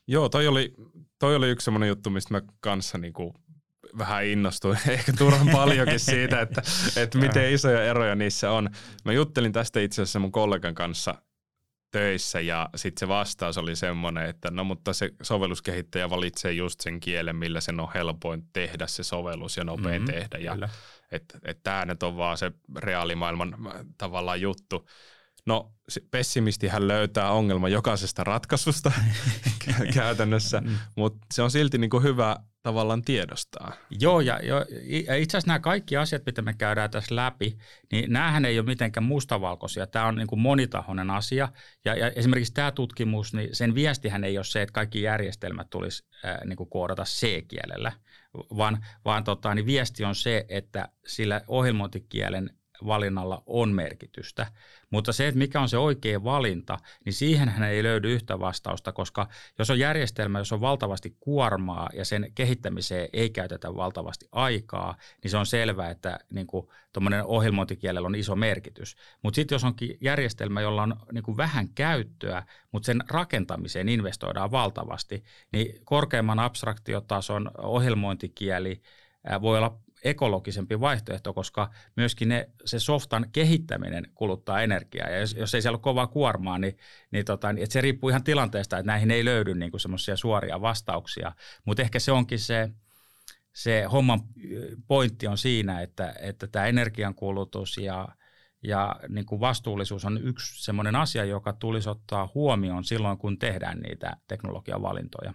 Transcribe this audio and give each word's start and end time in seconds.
Joo, 0.07 0.29
toi 0.29 0.47
oli, 0.47 0.73
toi 1.19 1.35
oli 1.35 1.49
yksi 1.49 1.65
semmoinen 1.65 1.89
juttu, 1.89 2.09
mistä 2.09 2.33
mä 2.33 2.41
kanssa 2.59 2.97
niin 2.97 3.13
kuin 3.13 3.33
vähän 3.97 4.25
innostuin, 4.25 4.77
ehkä 4.87 5.13
turhan 5.17 5.49
paljonkin 5.51 5.99
siitä, 5.99 6.41
että, 6.41 6.61
että 6.95 7.17
miten 7.17 7.53
isoja 7.53 7.83
eroja 7.83 8.15
niissä 8.15 8.51
on. 8.51 8.69
Mä 9.05 9.13
juttelin 9.13 9.51
tästä 9.51 9.79
itse 9.79 10.01
asiassa 10.01 10.19
mun 10.19 10.31
kollegan 10.31 10.75
kanssa 10.75 11.15
töissä 11.91 12.39
ja 12.39 12.69
sitten 12.75 12.99
se 12.99 13.07
vastaus 13.07 13.57
oli 13.57 13.75
semmoinen, 13.75 14.29
että 14.29 14.51
no 14.51 14.63
mutta 14.63 14.93
se 14.93 15.09
sovelluskehittäjä 15.21 16.09
valitsee 16.09 16.51
just 16.51 16.81
sen 16.81 16.99
kielen, 16.99 17.35
millä 17.35 17.61
sen 17.61 17.79
on 17.79 17.87
helpoin 17.93 18.43
tehdä 18.53 18.87
se 18.87 19.03
sovellus 19.03 19.57
ja 19.57 19.63
nopein 19.63 20.01
mm-hmm, 20.01 20.19
tehdä. 20.19 20.37
Ja 20.37 20.69
että 21.11 21.39
et 21.45 21.59
tämä 21.63 21.85
nyt 21.85 22.03
on 22.03 22.17
vaan 22.17 22.37
se 22.37 22.51
reaalimaailman 22.77 23.57
tavallaan 23.97 24.41
juttu. 24.41 24.87
No 25.45 25.73
pessimistihän 26.11 26.87
löytää 26.87 27.31
ongelma 27.31 27.69
jokaisesta 27.69 28.23
ratkaisusta 28.23 28.91
käytännössä, 29.93 30.61
mm. 30.61 30.77
mutta 30.95 31.27
se 31.33 31.41
on 31.41 31.51
silti 31.51 31.77
niin 31.77 31.89
kuin 31.89 32.03
hyvä 32.03 32.37
tavallaan 32.63 33.01
tiedostaa. 33.01 33.73
Joo, 33.99 34.19
ja, 34.19 34.39
jo, 34.43 34.65
itse 35.17 35.37
asiassa 35.37 35.47
nämä 35.47 35.59
kaikki 35.59 35.97
asiat, 35.97 36.25
mitä 36.25 36.41
me 36.41 36.53
käydään 36.53 36.91
tässä 36.91 37.15
läpi, 37.15 37.57
niin 37.91 38.13
näähän 38.13 38.45
ei 38.45 38.59
ole 38.59 38.65
mitenkään 38.65 39.03
mustavalkoisia. 39.03 39.87
Tämä 39.87 40.05
on 40.05 40.15
niin 40.15 40.27
kuin 40.27 40.39
monitahoinen 40.39 41.09
asia, 41.09 41.49
ja, 41.85 41.95
ja 41.95 42.09
esimerkiksi 42.09 42.53
tämä 42.53 42.71
tutkimus, 42.71 43.33
niin 43.33 43.55
sen 43.55 43.75
viestihän 43.75 44.23
ei 44.23 44.37
ole 44.37 44.45
se, 44.45 44.61
että 44.61 44.73
kaikki 44.73 45.01
järjestelmät 45.01 45.69
tulisi 45.69 46.05
äh, 46.25 46.37
niin 46.45 46.57
kuin 46.57 46.69
koodata 46.69 47.03
C-kielellä, 47.03 47.91
vaan, 48.57 48.85
vaan 49.05 49.23
tota, 49.23 49.55
niin 49.55 49.65
viesti 49.65 50.03
on 50.03 50.15
se, 50.15 50.45
että 50.49 50.89
sillä 51.07 51.41
ohjelmointikielen 51.47 52.49
valinnalla 52.85 53.43
on 53.45 53.69
merkitystä. 53.69 54.47
Mutta 54.89 55.13
se, 55.13 55.27
että 55.27 55.37
mikä 55.37 55.61
on 55.61 55.69
se 55.69 55.77
oikea 55.77 56.23
valinta, 56.23 56.77
niin 57.05 57.13
siihen 57.13 57.63
ei 57.63 57.83
löydy 57.83 58.13
yhtä 58.13 58.39
vastausta, 58.39 58.91
koska 58.91 59.27
jos 59.59 59.69
on 59.69 59.79
järjestelmä, 59.79 60.39
jos 60.39 60.51
on 60.51 60.61
valtavasti 60.61 61.17
kuormaa 61.19 61.89
ja 61.93 62.05
sen 62.05 62.31
kehittämiseen 62.35 63.09
ei 63.13 63.29
käytetä 63.29 63.75
valtavasti 63.75 64.27
aikaa, 64.31 64.97
niin 65.23 65.31
se 65.31 65.37
on 65.37 65.45
selvää, 65.45 65.89
että 65.89 66.19
niin 66.31 66.47
kuin, 66.47 66.67
ohjelmointikielellä 67.25 68.05
on 68.05 68.15
iso 68.15 68.35
merkitys. 68.35 68.95
Mutta 69.21 69.35
sitten 69.35 69.55
jos 69.55 69.63
onkin 69.63 69.97
järjestelmä, 70.01 70.61
jolla 70.61 70.83
on 70.83 70.95
niin 71.11 71.37
vähän 71.37 71.69
käyttöä, 71.69 72.43
mutta 72.71 72.85
sen 72.85 73.03
rakentamiseen 73.09 73.89
investoidaan 73.89 74.51
valtavasti, 74.51 75.23
niin 75.51 75.81
korkeamman 75.85 76.39
abstraktiotason 76.39 77.51
ohjelmointikieli 77.57 78.81
voi 79.41 79.57
olla 79.57 79.79
ekologisempi 80.03 80.79
vaihtoehto, 80.79 81.33
koska 81.33 81.69
myöskin 81.95 82.29
ne, 82.29 82.49
se 82.65 82.79
softan 82.79 83.25
kehittäminen 83.31 84.07
kuluttaa 84.15 84.61
energiaa. 84.61 85.09
Ja 85.09 85.19
jos, 85.19 85.35
jos 85.39 85.55
ei 85.55 85.61
siellä 85.61 85.75
ole 85.75 85.81
kovaa 85.81 86.07
kuormaa, 86.07 86.57
niin, 86.57 86.77
niin 87.11 87.25
tota, 87.25 87.49
että 87.49 87.73
se 87.73 87.81
riippuu 87.81 88.09
ihan 88.09 88.23
tilanteesta, 88.23 88.77
että 88.77 88.91
näihin 88.91 89.11
ei 89.11 89.25
löydy 89.25 89.53
niin 89.53 89.71
semmoisia 89.77 90.15
suoria 90.15 90.61
vastauksia. 90.61 91.31
Mutta 91.65 91.81
ehkä 91.81 91.99
se 91.99 92.11
onkin 92.11 92.39
se, 92.39 92.69
se 93.53 93.83
homman 93.91 94.21
pointti 94.87 95.27
on 95.27 95.37
siinä, 95.37 95.81
että, 95.81 96.15
että 96.19 96.47
tämä 96.47 96.65
energiankulutus 96.65 97.77
ja, 97.77 98.07
ja 98.63 98.95
niin 99.09 99.25
kuin 99.25 99.41
vastuullisuus 99.41 100.05
on 100.05 100.19
yksi 100.23 100.63
semmoinen 100.63 100.95
asia, 100.95 101.25
joka 101.25 101.53
tulisi 101.53 101.89
ottaa 101.89 102.29
huomioon 102.35 102.83
silloin, 102.83 103.17
kun 103.17 103.39
tehdään 103.39 103.79
niitä 103.79 104.17
teknologiavalintoja. 104.27 105.33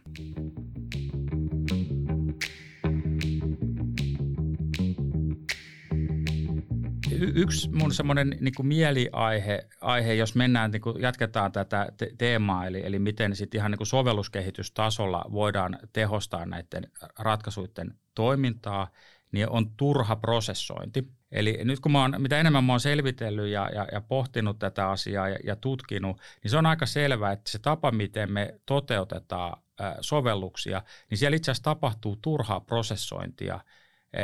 Y- 7.18 7.32
yksi 7.34 7.70
mun 7.70 7.94
semmoinen 7.94 8.36
niin 8.40 8.54
mieliaihe, 8.62 9.68
aihe, 9.80 10.14
jos 10.14 10.34
mennään, 10.34 10.70
niin 10.70 10.80
kuin 10.80 11.02
jatketaan 11.02 11.52
tätä 11.52 11.88
te- 11.96 12.10
teemaa, 12.18 12.66
eli, 12.66 12.86
eli 12.86 12.98
miten 12.98 13.36
sitten 13.36 13.58
ihan 13.58 13.70
niin 13.70 13.78
kuin 13.78 13.86
sovelluskehitystasolla 13.86 15.24
voidaan 15.32 15.78
tehostaa 15.92 16.46
näiden 16.46 16.90
ratkaisuiden 17.18 17.94
toimintaa, 18.14 18.88
niin 19.32 19.48
on 19.50 19.70
turha 19.76 20.16
prosessointi. 20.16 21.08
Eli 21.32 21.58
nyt 21.64 21.80
kun 21.80 21.92
mä 21.92 22.00
oon, 22.00 22.14
mitä 22.18 22.40
enemmän 22.40 22.64
mä 22.64 22.72
oon 22.72 22.80
selvitellyt 22.80 23.48
ja, 23.48 23.70
ja, 23.74 23.86
ja 23.92 24.00
pohtinut 24.00 24.58
tätä 24.58 24.90
asiaa 24.90 25.28
ja, 25.28 25.38
ja 25.44 25.56
tutkinut, 25.56 26.20
niin 26.42 26.50
se 26.50 26.58
on 26.58 26.66
aika 26.66 26.86
selvää, 26.86 27.32
että 27.32 27.50
se 27.50 27.58
tapa, 27.58 27.90
miten 27.90 28.32
me 28.32 28.60
toteutetaan 28.66 29.62
sovelluksia, 30.00 30.82
niin 31.10 31.18
siellä 31.18 31.36
itse 31.36 31.50
asiassa 31.50 31.64
tapahtuu 31.64 32.16
turhaa 32.16 32.60
prosessointia– 32.60 33.60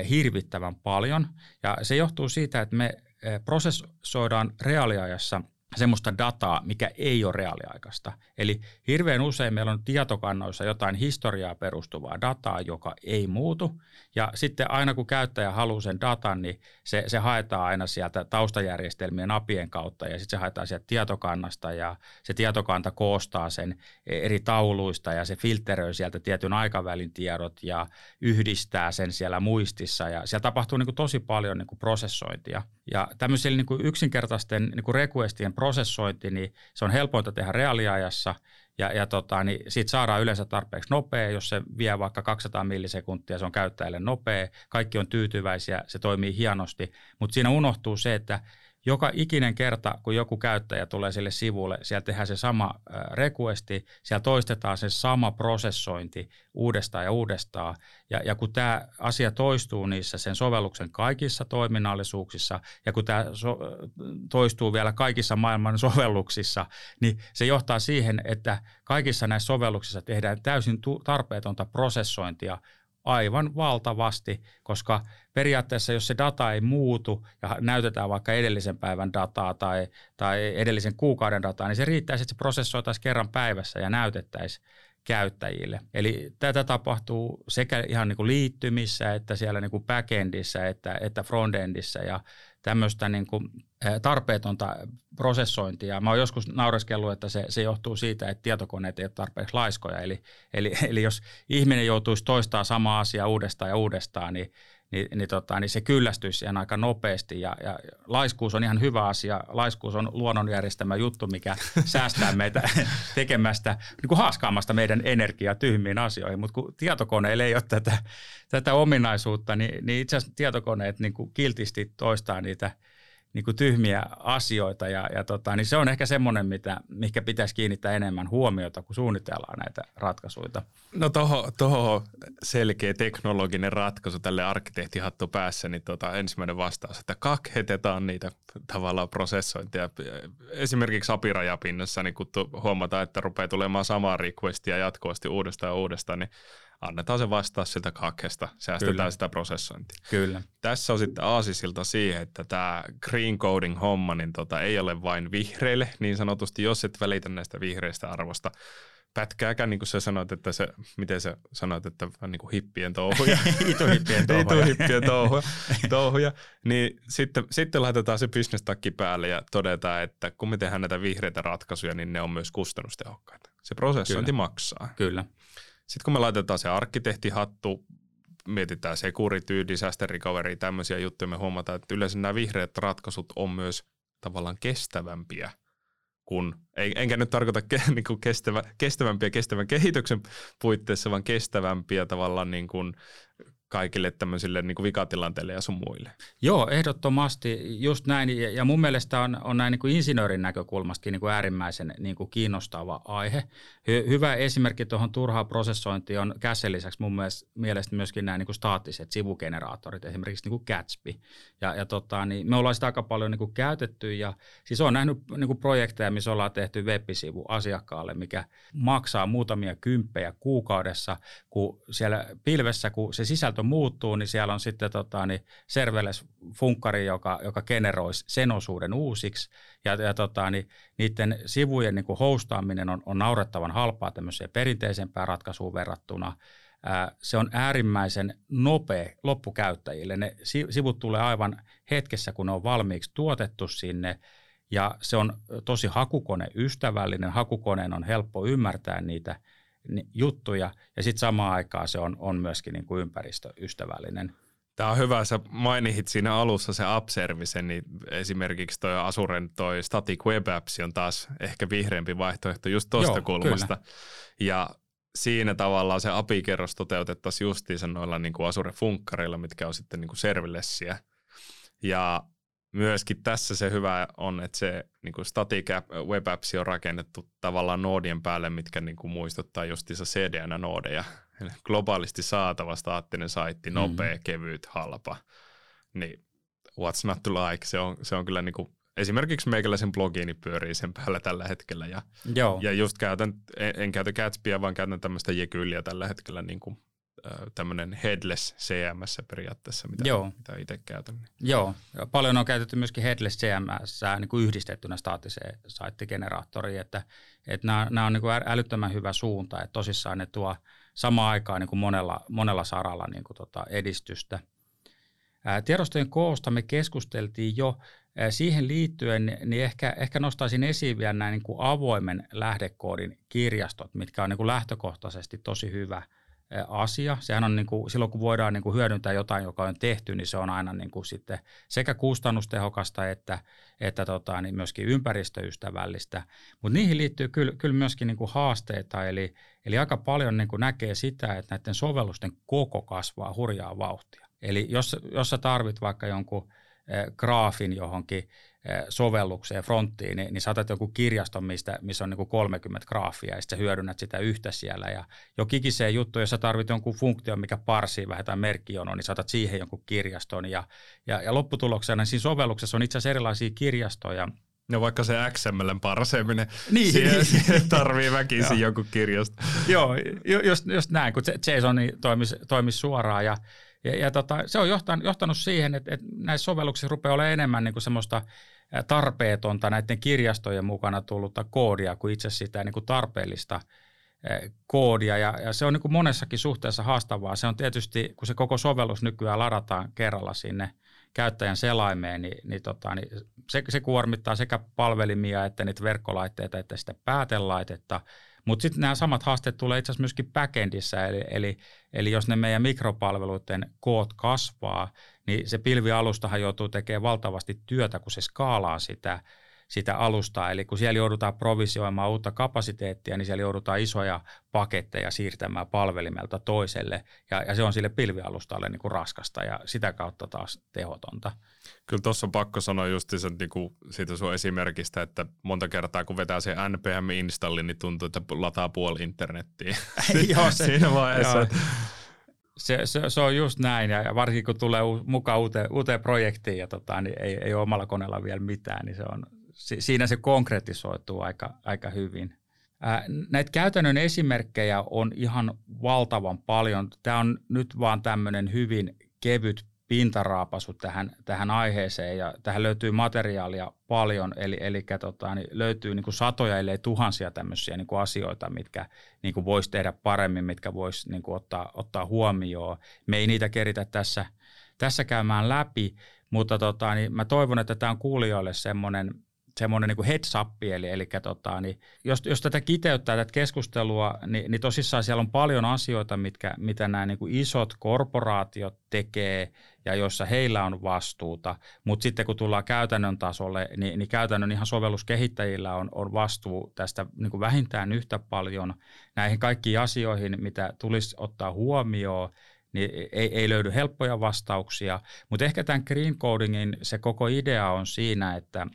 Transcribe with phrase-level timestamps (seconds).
[0.08, 1.26] hirvittävän paljon.
[1.62, 5.40] Ja se johtuu siitä, että me eh, prosessoidaan reaaliajassa–
[5.76, 8.12] semmoista dataa, mikä ei ole reaaliaikaista.
[8.38, 13.80] Eli hirveän usein meillä on tietokannoissa jotain historiaa perustuvaa dataa, joka ei muutu.
[14.14, 19.30] Ja sitten aina kun käyttäjä haluaa sen datan, niin se, se haetaan aina sieltä taustajärjestelmien
[19.30, 25.12] apien kautta ja sitten se haetaan sieltä tietokannasta ja se tietokanta koostaa sen eri tauluista
[25.12, 27.86] ja se filteröi sieltä tietyn aikavälin tiedot ja
[28.20, 32.62] yhdistää sen siellä muistissa ja siellä tapahtuu niin kuin tosi paljon niin kuin prosessointia.
[32.92, 38.34] Ja tämmöisillä niin kuin yksinkertaisten niin kuin requestien prosessointi, niin se on helpointa tehdä reaaliajassa
[38.78, 43.38] ja, ja tota, niin siitä saadaan yleensä tarpeeksi nopea, jos se vie vaikka 200 millisekuntia,
[43.38, 48.40] se on käyttäjälle nopea, kaikki on tyytyväisiä, se toimii hienosti, mutta siinä unohtuu se, että
[48.86, 52.70] joka ikinen kerta, kun joku käyttäjä tulee sille sivulle, siellä tehdään se sama
[53.12, 57.76] requesti, siellä toistetaan se sama prosessointi uudestaan ja uudestaan.
[58.10, 63.58] Ja, ja kun tämä asia toistuu niissä sen sovelluksen kaikissa toiminnallisuuksissa, ja kun tämä so,
[64.30, 66.66] toistuu vielä kaikissa maailman sovelluksissa,
[67.00, 72.58] niin se johtaa siihen, että kaikissa näissä sovelluksissa tehdään täysin tarpeetonta prosessointia
[73.04, 75.00] aivan valtavasti, koska
[75.32, 79.86] periaatteessa jos se data ei muutu ja näytetään vaikka edellisen päivän dataa tai,
[80.16, 84.66] tai edellisen kuukauden dataa, niin se riittäisi, että se prosessoitaisiin kerran päivässä ja näytettäisiin
[85.04, 85.80] käyttäjille.
[85.94, 91.22] Eli tätä tapahtuu sekä ihan niin kuin liittymissä että siellä niin kuin backendissä että, että
[91.22, 92.20] frontendissä ja
[92.64, 93.48] tämmöistä niin kuin
[94.02, 94.76] tarpeetonta
[95.16, 96.00] prosessointia.
[96.00, 99.98] Mä oon joskus naureskellut, että se, se johtuu siitä, että tietokoneet ei ole tarpeeksi laiskoja.
[99.98, 100.22] Eli,
[100.54, 104.52] eli, eli jos ihminen joutuisi toistaa sama asia uudestaan ja uudestaan, niin
[104.94, 107.40] niin, niin, tota, niin se kyllästyisi siihen aika nopeasti.
[107.40, 109.40] Ja, ja laiskuus on ihan hyvä asia.
[109.48, 112.68] Laiskuus on luonnon järjestämä juttu, mikä säästää meitä
[113.14, 116.40] tekemästä, niin kuin haaskaamasta meidän energiaa tyhmiin asioihin.
[116.40, 117.98] Mutta kun tietokoneille ei ole tätä,
[118.48, 122.70] tätä ominaisuutta, niin, niin itse asiassa tietokoneet niin kuin kiltisti toistaa niitä–
[123.34, 127.54] niin kuin tyhmiä asioita ja, ja tota, niin se on ehkä semmoinen, mitä, mikä pitäisi
[127.54, 130.62] kiinnittää enemmän huomiota, kun suunnitellaan näitä ratkaisuja.
[130.94, 132.04] No toho, toho
[132.42, 138.30] selkeä teknologinen ratkaisu tälle arkkitehtihattu päässä, niin tota, ensimmäinen vastaus, että kakhetetaan niitä
[138.72, 139.90] tavallaan prosessointia.
[140.50, 142.26] Esimerkiksi apirajapinnassa, niin kun
[142.62, 146.30] huomataan, että rupeaa tulemaan samaa requestia jatkuvasti uudestaan ja uudestaan, niin
[146.88, 149.10] annetaan se vastaa siltä kakkesta, säästetään Kyllä.
[149.10, 149.98] sitä prosessointia.
[150.10, 150.42] Kyllä.
[150.60, 155.30] Tässä on sitten aasisilta siihen, että tämä green coding homma niin tota, ei ole vain
[155.30, 158.50] vihreille, niin sanotusti, jos et välitä näistä vihreistä arvosta,
[159.14, 160.68] pätkääkään, niin kuin sä sanoit, että se,
[160.98, 163.38] miten sä sanoit, että niin kuin hippien touhuja.
[163.70, 164.42] Ituhippien touhuja.
[164.42, 165.42] Ituhippien touhuja,
[165.88, 166.32] touhuja.
[166.64, 171.42] Niin sitten, sitten laitetaan se bisnestakki päälle ja todetaan, että kun me tehdään näitä vihreitä
[171.42, 173.50] ratkaisuja, niin ne on myös kustannustehokkaita.
[173.62, 174.36] Se prosessointi Kyllä.
[174.36, 174.88] maksaa.
[174.96, 175.24] Kyllä.
[175.86, 177.84] Sitten kun me laitetaan se arkkitehtihattu,
[178.48, 183.84] mietitään security, disaster recovery, tämmöisiä juttuja, me huomataan, että yleensä nämä vihreät ratkaisut on myös
[184.20, 185.50] tavallaan kestävämpiä
[186.24, 190.20] kun, enkä nyt tarkoita ke, niin kuin kestävä, kestävämpiä kestävän kehityksen
[190.62, 192.94] puitteissa, vaan kestävämpiä tavallaan niin kuin
[193.74, 196.10] kaikille tämmöisille niin kuin vikatilanteille ja sun muille.
[196.42, 198.54] Joo, ehdottomasti just näin.
[198.54, 202.30] Ja mun mielestä on, on näin niin kuin insinöörin näkökulmastakin niin kuin äärimmäisen niin kuin
[202.30, 203.44] kiinnostava aihe.
[203.88, 207.12] Hy, hyvä esimerkki tuohon turhaan prosessointiin on Käsen lisäksi mun
[207.54, 211.14] mielestä myöskin nämä niin kuin staattiset sivugeneraattorit, esimerkiksi niin kuin Gatsby.
[211.60, 214.92] Ja, ja tota, niin me ollaan sitä aika paljon niin kuin käytetty ja siis on
[214.92, 221.16] nähnyt niin kuin projekteja, missä ollaan tehty web-sivu asiakkaalle, mikä maksaa muutamia kymppejä kuukaudessa,
[221.50, 227.40] kun siellä pilvessä, kun se sisältö muuttuu, niin siellä on sitten tota, niin serverless-funkkari, joka,
[227.44, 229.50] joka generoisi sen osuuden uusiksi.
[229.84, 235.28] Ja, ja tota, niin, niiden sivujen niin kuin hostaaminen on, on naurettavan halpaa tämmöiseen perinteisempään
[235.28, 236.36] ratkaisuun verrattuna.
[236.82, 240.16] Ää, se on äärimmäisen nopea loppukäyttäjille.
[240.16, 240.36] Ne
[240.70, 244.18] sivut tulee aivan hetkessä, kun ne on valmiiksi tuotettu sinne.
[244.70, 245.32] Ja se on
[245.64, 247.30] tosi hakukoneystävällinen.
[247.30, 249.36] Hakukoneen on helppo ymmärtää niitä–
[250.14, 254.36] juttuja ja sitten samaan aikaan se on, on myöskin niin kuin ympäristöystävällinen.
[254.76, 260.24] Tämä on hyvä, sä mainitsit siinä alussa se Upservice, niin esimerkiksi toi Asuren toi Static
[260.26, 263.76] Web Apps on taas ehkä vihreämpi vaihtoehto just tuosta kulmasta.
[263.76, 263.88] Kyllä.
[264.40, 264.70] Ja
[265.18, 270.18] siinä tavallaan se API-kerros toteutettaisiin justiinsa noilla niin kuin Azure-funkkareilla, mitkä on sitten niin kuin
[270.18, 270.98] serverlessiä.
[271.82, 272.22] Ja
[272.74, 275.70] myöskin tässä se hyvä on, että se niin kuin Static
[276.06, 281.04] Web Apps on rakennettu tavallaan noodien päälle, mitkä niin kuin muistuttaa justiinsa CDN-noodeja.
[281.64, 283.74] Globaalisti saatava staattinen saitti, mm.
[283.74, 284.20] nopea, mm.
[284.24, 285.16] kevyt, halpa.
[285.94, 286.24] Niin
[286.80, 290.74] what's not to like, se on, se on kyllä niin kuin, esimerkiksi meikäläisen blogiini pyörii
[290.74, 291.86] sen päällä tällä hetkellä.
[291.86, 292.02] Ja,
[292.34, 292.58] Joo.
[292.62, 296.78] ja just käytän, en, en käytä Gatsbyä, vaan käytän tämmöistä Jekyliä tällä hetkellä niin kuin
[297.54, 300.24] tämmöinen headless CMS periaatteessa, mitä, Joo.
[300.24, 301.20] mitä itse käytän.
[301.40, 301.74] Joo,
[302.12, 307.02] paljon on käytetty myöskin headless CMS niin kuin yhdistettynä staattiseen saittigeneraattoriin, että,
[307.46, 310.56] että nämä, nämä on niin kuin älyttömän hyvä suunta, että tosissaan ne tuo
[310.94, 314.38] samaan aikaan niin kuin monella, monella saralla niin kuin tota edistystä.
[315.64, 317.78] Tiedostojen koosta me keskusteltiin jo
[318.30, 324.24] Siihen liittyen niin ehkä, ehkä nostaisin esiin vielä näin niin kuin avoimen lähdekoodin kirjastot, mitkä
[324.24, 326.02] on niin kuin lähtökohtaisesti tosi hyvä–
[326.68, 327.16] asia.
[327.20, 330.26] Sehän on niin kuin, silloin, kun voidaan niin kuin hyödyntää jotain, joka on tehty, niin
[330.26, 331.38] se on aina niin kuin sitten
[331.68, 333.38] sekä kustannustehokasta että,
[333.80, 336.22] että tota, niin myöskin ympäristöystävällistä.
[336.62, 339.34] Mutta niihin liittyy kyllä, kyllä myöskin niin kuin haasteita, eli,
[339.66, 344.26] eli aika paljon niin kuin näkee sitä, että näiden sovellusten koko kasvaa hurjaa vauhtia.
[344.42, 346.48] Eli jos, jos sä tarvit vaikka jonkun
[347.16, 348.28] graafin johonkin
[348.88, 353.42] sovellukseen, fronttiin, niin, niin saatat joku kirjaston, mistä, missä on niin kuin 30 graafia ja
[353.42, 354.86] sitten hyödynnät sitä yhtä siellä.
[354.86, 355.04] Ja
[355.38, 359.28] jo kikiseen juttu, jos sä tarvit jonkun funktion, mikä parsii vähän tai merkkijono, niin saatat
[359.28, 360.50] siihen jonkun kirjaston.
[360.50, 360.64] Ja,
[361.06, 364.28] ja, ja lopputuloksena niin siinä sovelluksessa on itse asiassa erilaisia kirjastoja,
[364.68, 369.42] No vaikka se XMLn parseeminen, niin, siihen, siihen tarvii väkisin joku kirjasto.
[369.68, 369.96] Joo,
[370.44, 373.36] just, just näin, kun JSON toimisi, toimisi suoraan ja,
[373.84, 377.64] ja, ja tota, se on johtanut, johtanut siihen, että, että näissä sovelluksissa rupeaa olemaan enemmän
[377.64, 378.22] niin kuin semmoista
[378.88, 383.60] tarpeetonta näiden kirjastojen mukana tullutta koodia kuin itse sitä niin kuin tarpeellista
[384.66, 387.36] koodia ja, ja se on niin kuin monessakin suhteessa haastavaa.
[387.36, 390.70] Se on tietysti, kun se koko sovellus nykyään ladataan kerralla sinne
[391.14, 393.08] käyttäjän selaimeen, niin, niin, tota, niin
[393.50, 398.00] se, se kuormittaa sekä palvelimia että niitä verkkolaitteita että sitä päätelaitetta–
[398.44, 401.56] mutta sitten nämä samat haasteet tulee itse asiassa myöskin backendissä, eli, eli,
[401.92, 404.92] eli jos ne meidän mikropalveluiden koot kasvaa,
[405.26, 409.20] niin se pilvialustahan joutuu tekemään valtavasti työtä, kun se skaalaa sitä,
[409.68, 410.50] sitä alustaa.
[410.50, 414.20] Eli kun siellä joudutaan provisioimaan uutta kapasiteettia, niin siellä joudutaan isoja
[414.52, 417.04] paketteja siirtämään palvelimelta toiselle.
[417.30, 421.32] Ja, ja se on sille pilvialustalle niin kuin raskasta ja sitä kautta taas tehotonta.
[421.86, 426.04] Kyllä tuossa on pakko sanoa just sen, niin kuin siitä sun esimerkistä, että monta kertaa
[426.04, 429.76] kun vetää se NPM-installi, niin tuntuu, että lataa puoli internettiä.
[430.36, 431.38] Joo, se, Siinä vaiheessa.
[431.38, 431.46] Joo.
[432.56, 436.66] Se, se, se, on just näin, ja varsinkin kun tulee mukaan uuteen, uuteen projektiin ja
[436.66, 441.20] tota, niin ei, ei ole omalla koneella vielä mitään, niin se on, siinä se konkretisoituu
[441.20, 442.34] aika, aika hyvin.
[443.30, 446.90] Näitä käytännön esimerkkejä on ihan valtavan paljon.
[447.02, 453.72] Tämä on nyt vaan tämmöinen hyvin kevyt pintaraapasu tähän, tähän aiheeseen ja tähän löytyy materiaalia
[453.86, 458.50] paljon, eli, eli tota, niin löytyy niin kuin satoja, ellei tuhansia tämmöisiä niin kuin asioita,
[458.50, 458.86] mitkä
[459.22, 462.76] niin kuin voisi tehdä paremmin, mitkä voisi niin kuin ottaa, ottaa huomioon.
[463.06, 464.26] Me ei niitä keritä tässä,
[464.78, 465.96] tässä käymään läpi,
[466.30, 469.10] mutta tota, niin mä toivon, että tämä on kuulijoille semmoinen
[469.58, 474.50] semmoinen niin heads up, eli, eli tota, niin jos, jos tätä kiteyttää, tätä keskustelua, niin,
[474.50, 479.52] niin tosissaan siellä on paljon asioita, mitkä, mitä nämä niin kuin isot korporaatiot tekee
[479.84, 484.66] ja joissa heillä on vastuuta, mutta sitten kun tullaan käytännön tasolle, niin, niin käytännön ihan
[484.66, 488.74] sovelluskehittäjillä on, on vastuu tästä niin kuin vähintään yhtä paljon.
[489.16, 492.30] Näihin kaikkiin asioihin, mitä tulisi ottaa huomioon,
[492.72, 495.00] niin ei, ei löydy helppoja vastauksia,
[495.30, 498.66] mutta ehkä tämän green codingin se koko idea on siinä, että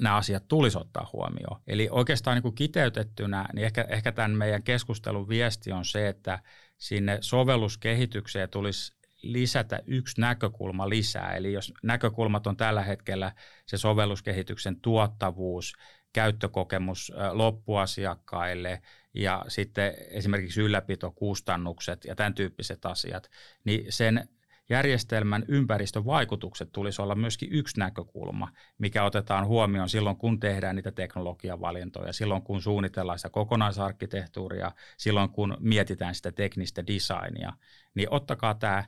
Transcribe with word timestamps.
nämä 0.00 0.16
asiat 0.16 0.48
tulisi 0.48 0.78
ottaa 0.78 1.10
huomioon. 1.12 1.60
Eli 1.66 1.88
oikeastaan 1.90 2.34
niin 2.34 2.42
kuin 2.42 2.54
kiteytettynä, 2.54 3.48
niin 3.52 3.64
ehkä, 3.64 3.86
ehkä 3.88 4.12
tämän 4.12 4.30
meidän 4.30 4.62
keskustelun 4.62 5.28
viesti 5.28 5.72
on 5.72 5.84
se, 5.84 6.08
että 6.08 6.38
sinne 6.78 7.18
sovelluskehitykseen 7.20 8.50
tulisi 8.50 8.94
lisätä 9.22 9.80
yksi 9.86 10.20
näkökulma 10.20 10.88
lisää. 10.88 11.36
Eli 11.36 11.52
jos 11.52 11.72
näkökulmat 11.82 12.46
on 12.46 12.56
tällä 12.56 12.82
hetkellä 12.82 13.32
se 13.66 13.76
sovelluskehityksen 13.76 14.80
tuottavuus, 14.80 15.72
käyttökokemus 16.12 17.12
loppuasiakkaille 17.32 18.82
ja 19.14 19.44
sitten 19.48 19.94
esimerkiksi 20.08 20.60
ylläpitokustannukset 20.60 22.04
ja 22.04 22.14
tämän 22.14 22.34
tyyppiset 22.34 22.86
asiat, 22.86 23.30
niin 23.64 23.86
sen 23.88 24.28
järjestelmän 24.72 25.44
ympäristövaikutukset 25.48 26.72
tulisi 26.72 27.02
olla 27.02 27.14
myöskin 27.14 27.48
yksi 27.52 27.78
näkökulma, 27.78 28.48
mikä 28.78 29.04
otetaan 29.04 29.46
huomioon 29.46 29.88
silloin, 29.88 30.16
kun 30.16 30.40
tehdään 30.40 30.76
niitä 30.76 30.92
teknologiavalintoja, 30.92 32.12
silloin 32.12 32.42
kun 32.42 32.62
suunnitellaan 32.62 33.18
sitä 33.18 33.30
kokonaisarkkitehtuuria, 33.30 34.72
silloin 34.96 35.30
kun 35.30 35.56
mietitään 35.60 36.14
sitä 36.14 36.32
teknistä 36.32 36.86
designia, 36.86 37.52
niin 37.94 38.08
ottakaa 38.10 38.54
tämä, 38.54 38.84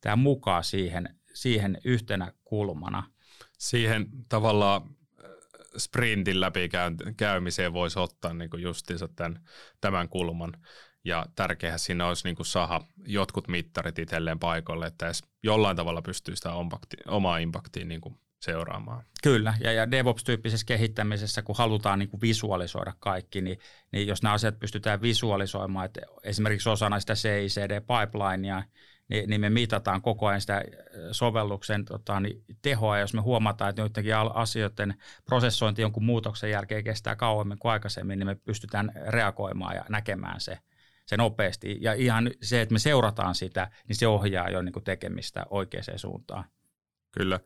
tämä 0.00 0.16
mukaan 0.16 0.64
siihen, 0.64 1.16
siihen 1.32 1.78
yhtenä 1.84 2.32
kulmana. 2.44 3.02
Siihen 3.58 4.06
tavallaan 4.28 4.82
äh, 4.82 5.30
sprintin 5.76 6.40
läpikäymiseen 6.40 7.72
voisi 7.72 7.98
ottaa 7.98 8.34
niin 8.34 8.50
justiinsa 8.56 9.08
tämän, 9.08 9.40
tämän 9.80 10.08
kulman. 10.08 10.52
Ja 11.04 11.26
tärkeää 11.34 11.78
siinä 11.78 12.06
olisi 12.08 12.28
niin 12.28 12.36
kuin 12.36 12.46
saada 12.46 12.80
jotkut 13.06 13.48
mittarit 13.48 13.98
itselleen 13.98 14.38
paikalle, 14.38 14.86
että 14.86 15.06
edes 15.06 15.22
jollain 15.42 15.76
tavalla 15.76 16.02
pystyy 16.02 16.36
sitä 16.36 16.50
impakti, 16.60 16.96
omaa 17.06 17.38
impaktia 17.38 17.84
niin 17.84 18.00
seuraamaan. 18.44 19.04
Kyllä, 19.22 19.54
ja, 19.60 19.72
ja 19.72 19.90
DevOps-tyyppisessä 19.90 20.66
kehittämisessä, 20.66 21.42
kun 21.42 21.56
halutaan 21.58 21.98
niin 21.98 22.08
kuin 22.08 22.20
visualisoida 22.20 22.92
kaikki, 23.00 23.40
niin, 23.40 23.58
niin 23.92 24.06
jos 24.06 24.22
nämä 24.22 24.32
asiat 24.32 24.58
pystytään 24.58 25.02
visualisoimaan, 25.02 25.86
että 25.86 26.00
esimerkiksi 26.22 26.68
osana 26.68 27.00
sitä 27.00 27.14
CICD-pipelinea, 27.14 28.62
niin, 29.08 29.30
niin 29.30 29.40
me 29.40 29.50
mitataan 29.50 30.02
koko 30.02 30.26
ajan 30.26 30.40
sitä 30.40 30.62
sovelluksen 31.12 31.84
tota, 31.84 32.20
niin 32.20 32.44
tehoa, 32.62 32.96
ja 32.96 33.00
jos 33.00 33.14
me 33.14 33.20
huomataan, 33.20 33.70
että 33.70 33.82
joidenkin 33.82 34.14
asioiden 34.34 34.94
prosessointi 35.24 35.82
jonkun 35.82 36.04
muutoksen 36.04 36.50
jälkeen 36.50 36.84
kestää 36.84 37.16
kauemmin 37.16 37.58
kuin 37.58 37.72
aikaisemmin, 37.72 38.18
niin 38.18 38.26
me 38.26 38.34
pystytään 38.34 38.92
reagoimaan 39.06 39.76
ja 39.76 39.84
näkemään 39.88 40.40
se– 40.40 40.58
se 41.06 41.16
nopeasti. 41.16 41.78
Ja 41.80 41.92
ihan 41.92 42.30
se, 42.42 42.60
että 42.60 42.72
me 42.72 42.78
seurataan 42.78 43.34
sitä, 43.34 43.70
niin 43.88 43.96
se 43.96 44.06
ohjaa 44.06 44.50
jo 44.50 44.62
niin 44.62 44.72
kuin 44.72 44.84
tekemistä 44.84 45.46
oikeaan 45.50 45.98
suuntaan. 45.98 46.44
Kyllä. 47.12 47.40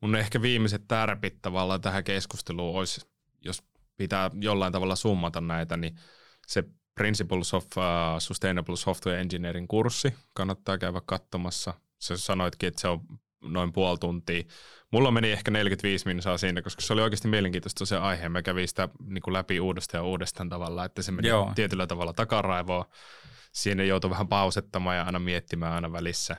Mun 0.00 0.16
ehkä 0.16 0.42
viimeiset 0.42 0.88
tärpit 0.88 1.42
tavallaan 1.42 1.80
tähän 1.80 2.04
keskusteluun 2.04 2.78
olisi, 2.78 3.00
jos 3.44 3.62
pitää 3.96 4.30
jollain 4.40 4.72
tavalla 4.72 4.96
summata 4.96 5.40
näitä, 5.40 5.76
niin 5.76 5.96
se 6.46 6.64
Principles 6.94 7.54
of 7.54 7.64
uh, 7.64 7.82
Sustainable 8.18 8.76
Software 8.76 9.20
Engineering 9.20 9.66
kurssi 9.68 10.14
kannattaa 10.34 10.78
käydä 10.78 11.00
katsomassa. 11.06 11.74
Se 11.98 12.16
sanoitkin, 12.16 12.66
että 12.66 12.80
se 12.80 12.88
on 12.88 13.00
noin 13.42 13.72
puoli 13.72 13.98
tuntia. 13.98 14.42
Mulla 14.90 15.10
meni 15.10 15.32
ehkä 15.32 15.50
45 15.50 16.06
minuuttia 16.06 16.38
siinä, 16.38 16.62
koska 16.62 16.82
se 16.82 16.92
oli 16.92 17.02
oikeasti 17.02 17.28
mielenkiintoista 17.28 17.86
se 17.86 17.96
aihe. 17.96 18.28
Mä 18.28 18.42
kävin 18.42 18.68
sitä 18.68 18.88
niin 19.06 19.22
kuin 19.22 19.32
läpi 19.32 19.60
uudestaan 19.60 20.04
ja 20.04 20.08
uudestaan 20.08 20.48
tavalla, 20.48 20.84
että 20.84 21.02
se 21.02 21.12
meni 21.12 21.28
Joo. 21.28 21.52
tietyllä 21.54 21.86
tavalla 21.86 22.12
takaraivoon. 22.12 22.84
Siinä 23.52 23.84
joutui 23.84 24.10
vähän 24.10 24.28
pausettamaan 24.28 24.96
ja 24.96 25.02
aina 25.02 25.18
miettimään 25.18 25.72
aina 25.72 25.92
välissä. 25.92 26.36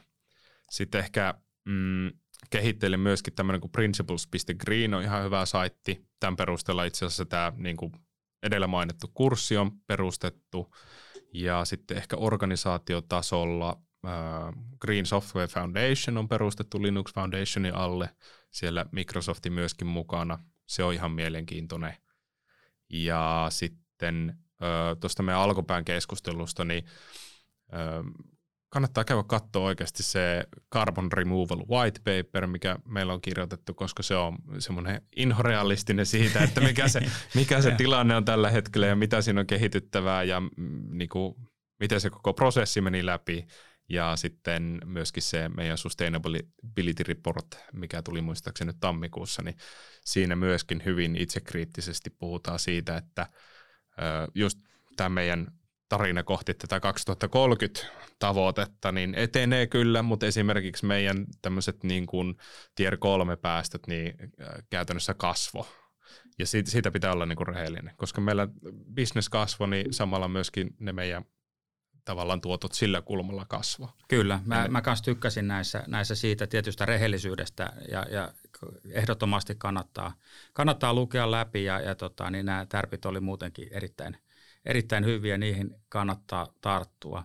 Sitten 0.71 0.99
ehkä 0.99 1.33
mm, 1.65 2.11
kehittelin 2.49 2.99
myöskin 2.99 3.33
tämmöinen 3.33 3.61
kuin 3.61 3.71
principles.green 3.71 4.93
on 4.93 5.03
ihan 5.03 5.23
hyvä 5.23 5.45
saitti. 5.45 6.05
Tämän 6.19 6.35
perusteella 6.35 6.83
itse 6.83 7.05
asiassa 7.05 7.25
tämä 7.25 7.53
niin 7.57 7.77
kuin 7.77 7.91
edellä 8.43 8.67
mainittu 8.67 9.11
kurssi 9.13 9.57
on 9.57 9.71
perustettu. 9.87 10.75
Ja 11.33 11.65
sitten 11.65 11.97
ehkä 11.97 12.17
organisaatiotasolla 12.17 13.81
Green 14.79 15.05
Software 15.05 15.47
Foundation 15.47 16.17
on 16.17 16.27
perustettu 16.27 16.81
Linux 16.81 17.13
Foundationin 17.13 17.75
alle. 17.75 18.09
Siellä 18.51 18.85
Microsofti 18.91 19.49
myöskin 19.49 19.87
mukana. 19.87 20.39
Se 20.67 20.83
on 20.83 20.93
ihan 20.93 21.11
mielenkiintoinen. 21.11 21.93
Ja 22.89 23.47
sitten 23.49 24.37
tuosta 24.99 25.23
meidän 25.23 25.41
alkupään 25.41 25.85
keskustelusta, 25.85 26.65
niin 26.65 26.85
kannattaa 28.69 29.03
käydä 29.03 29.23
katsoa 29.23 29.65
oikeasti 29.65 30.03
se 30.03 30.47
Carbon 30.73 31.11
Removal 31.11 31.65
White 31.69 31.99
Paper, 31.99 32.47
mikä 32.47 32.77
meillä 32.85 33.13
on 33.13 33.21
kirjoitettu, 33.21 33.73
koska 33.73 34.03
se 34.03 34.15
on 34.15 34.37
semmoinen 34.59 35.01
inhorealistinen 35.15 36.05
siitä, 36.05 36.43
että 36.43 36.61
mikä 36.61 36.87
se, 36.87 37.01
mikä 37.35 37.61
se 37.61 37.71
tilanne 37.71 38.15
on 38.15 38.25
tällä 38.25 38.49
hetkellä 38.49 38.87
ja 38.87 38.95
mitä 38.95 39.21
siinä 39.21 39.39
on 39.39 39.47
kehityttävää 39.47 40.23
ja 40.23 40.39
mm, 40.39 40.49
niin 40.89 41.09
kuin, 41.09 41.35
miten 41.79 42.01
se 42.01 42.09
koko 42.09 42.33
prosessi 42.33 42.81
meni 42.81 43.05
läpi. 43.05 43.47
Ja 43.91 44.15
sitten 44.15 44.81
myöskin 44.85 45.23
se 45.23 45.49
meidän 45.49 45.77
Sustainability 45.77 47.03
Report, 47.07 47.47
mikä 47.73 48.01
tuli 48.01 48.21
muistaakseni 48.21 48.67
nyt 48.67 48.79
tammikuussa, 48.79 49.41
niin 49.41 49.55
siinä 50.05 50.35
myöskin 50.35 50.81
hyvin 50.85 51.15
itsekriittisesti 51.15 52.09
puhutaan 52.09 52.59
siitä, 52.59 52.97
että 52.97 53.27
just 54.35 54.59
tämä 54.97 55.09
meidän 55.09 55.47
tarina 55.89 56.23
kohti 56.23 56.53
tätä 56.53 56.79
2030 56.79 57.87
tavoitetta, 58.19 58.91
niin 58.91 59.15
etenee 59.15 59.67
kyllä, 59.67 60.01
mutta 60.01 60.25
esimerkiksi 60.25 60.85
meidän 60.85 61.25
tämmöiset 61.41 61.83
niin 61.83 62.05
kuin 62.05 62.35
tier 62.75 62.97
3 62.97 63.35
päästöt, 63.35 63.87
niin 63.87 64.13
käytännössä 64.69 65.13
kasvo. 65.13 65.67
Ja 66.39 66.45
siitä, 66.45 66.71
siitä 66.71 66.91
pitää 66.91 67.11
olla 67.11 67.25
niin 67.25 67.37
kuin 67.37 67.47
rehellinen, 67.47 67.95
koska 67.97 68.21
meillä 68.21 68.47
business 68.95 69.29
kasvo, 69.29 69.65
niin 69.65 69.93
samalla 69.93 70.27
myöskin 70.27 70.75
ne 70.79 70.93
meidän 70.93 71.25
tavallaan 72.05 72.41
tuotot 72.41 72.73
sillä 72.73 73.01
kulmalla 73.01 73.45
kasvaa. 73.45 73.97
Kyllä, 74.07 74.39
mä, 74.45 74.67
mä 74.67 74.81
kanssa 74.81 75.05
tykkäsin 75.05 75.47
näissä, 75.47 75.83
näissä 75.87 76.15
siitä 76.15 76.47
tietystä 76.47 76.85
rehellisyydestä 76.85 77.73
ja, 77.91 78.05
ja 78.09 78.33
ehdottomasti 78.91 79.55
kannattaa, 79.55 80.13
kannattaa 80.53 80.93
lukea 80.93 81.31
läpi 81.31 81.63
ja, 81.63 81.79
ja 81.79 81.95
tota, 81.95 82.31
niin 82.31 82.45
nämä 82.45 82.65
tärpit 82.65 83.05
oli 83.05 83.19
muutenkin 83.19 83.67
erittäin, 83.71 84.17
erittäin 84.65 85.05
hyviä, 85.05 85.37
niihin 85.37 85.75
kannattaa 85.89 86.47
tarttua. 86.61 87.23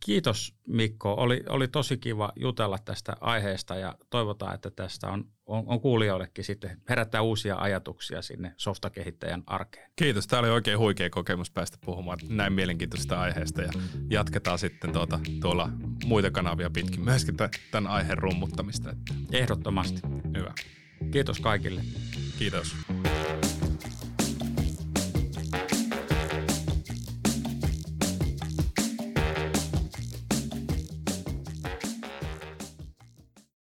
Kiitos 0.00 0.54
Mikko, 0.68 1.14
oli, 1.14 1.44
oli 1.48 1.68
tosi 1.68 1.96
kiva 1.96 2.32
jutella 2.36 2.78
tästä 2.78 3.16
aiheesta 3.20 3.76
ja 3.76 3.94
toivotaan, 4.10 4.54
että 4.54 4.70
tästä 4.70 5.08
on, 5.08 5.24
on, 5.46 5.64
on 5.66 5.80
kuulijoillekin 5.80 6.44
sitten 6.44 6.80
herättää 6.88 7.22
uusia 7.22 7.56
ajatuksia 7.56 8.22
sinne 8.22 8.52
softakehittäjän 8.56 9.42
arkeen. 9.46 9.90
Kiitos, 9.96 10.26
tämä 10.26 10.40
oli 10.40 10.50
oikein 10.50 10.78
huikea 10.78 11.10
kokemus 11.10 11.50
päästä 11.50 11.78
puhumaan 11.84 12.18
näin 12.28 12.52
mielenkiintoisesta 12.52 13.20
aiheesta 13.20 13.62
ja 13.62 13.72
jatketaan 14.10 14.58
sitten 14.58 14.92
tuota, 14.92 15.20
tuolla 15.40 15.70
muita 16.04 16.30
kanavia 16.30 16.70
pitkin 16.70 17.04
myöskin 17.04 17.36
tämän 17.70 17.92
aiheen 17.92 18.18
rummuttamista. 18.18 18.96
Ehdottomasti. 19.32 20.00
Hyvä. 20.36 20.52
Kiitos 21.10 21.40
kaikille. 21.40 21.80
Kiitos. 22.38 22.76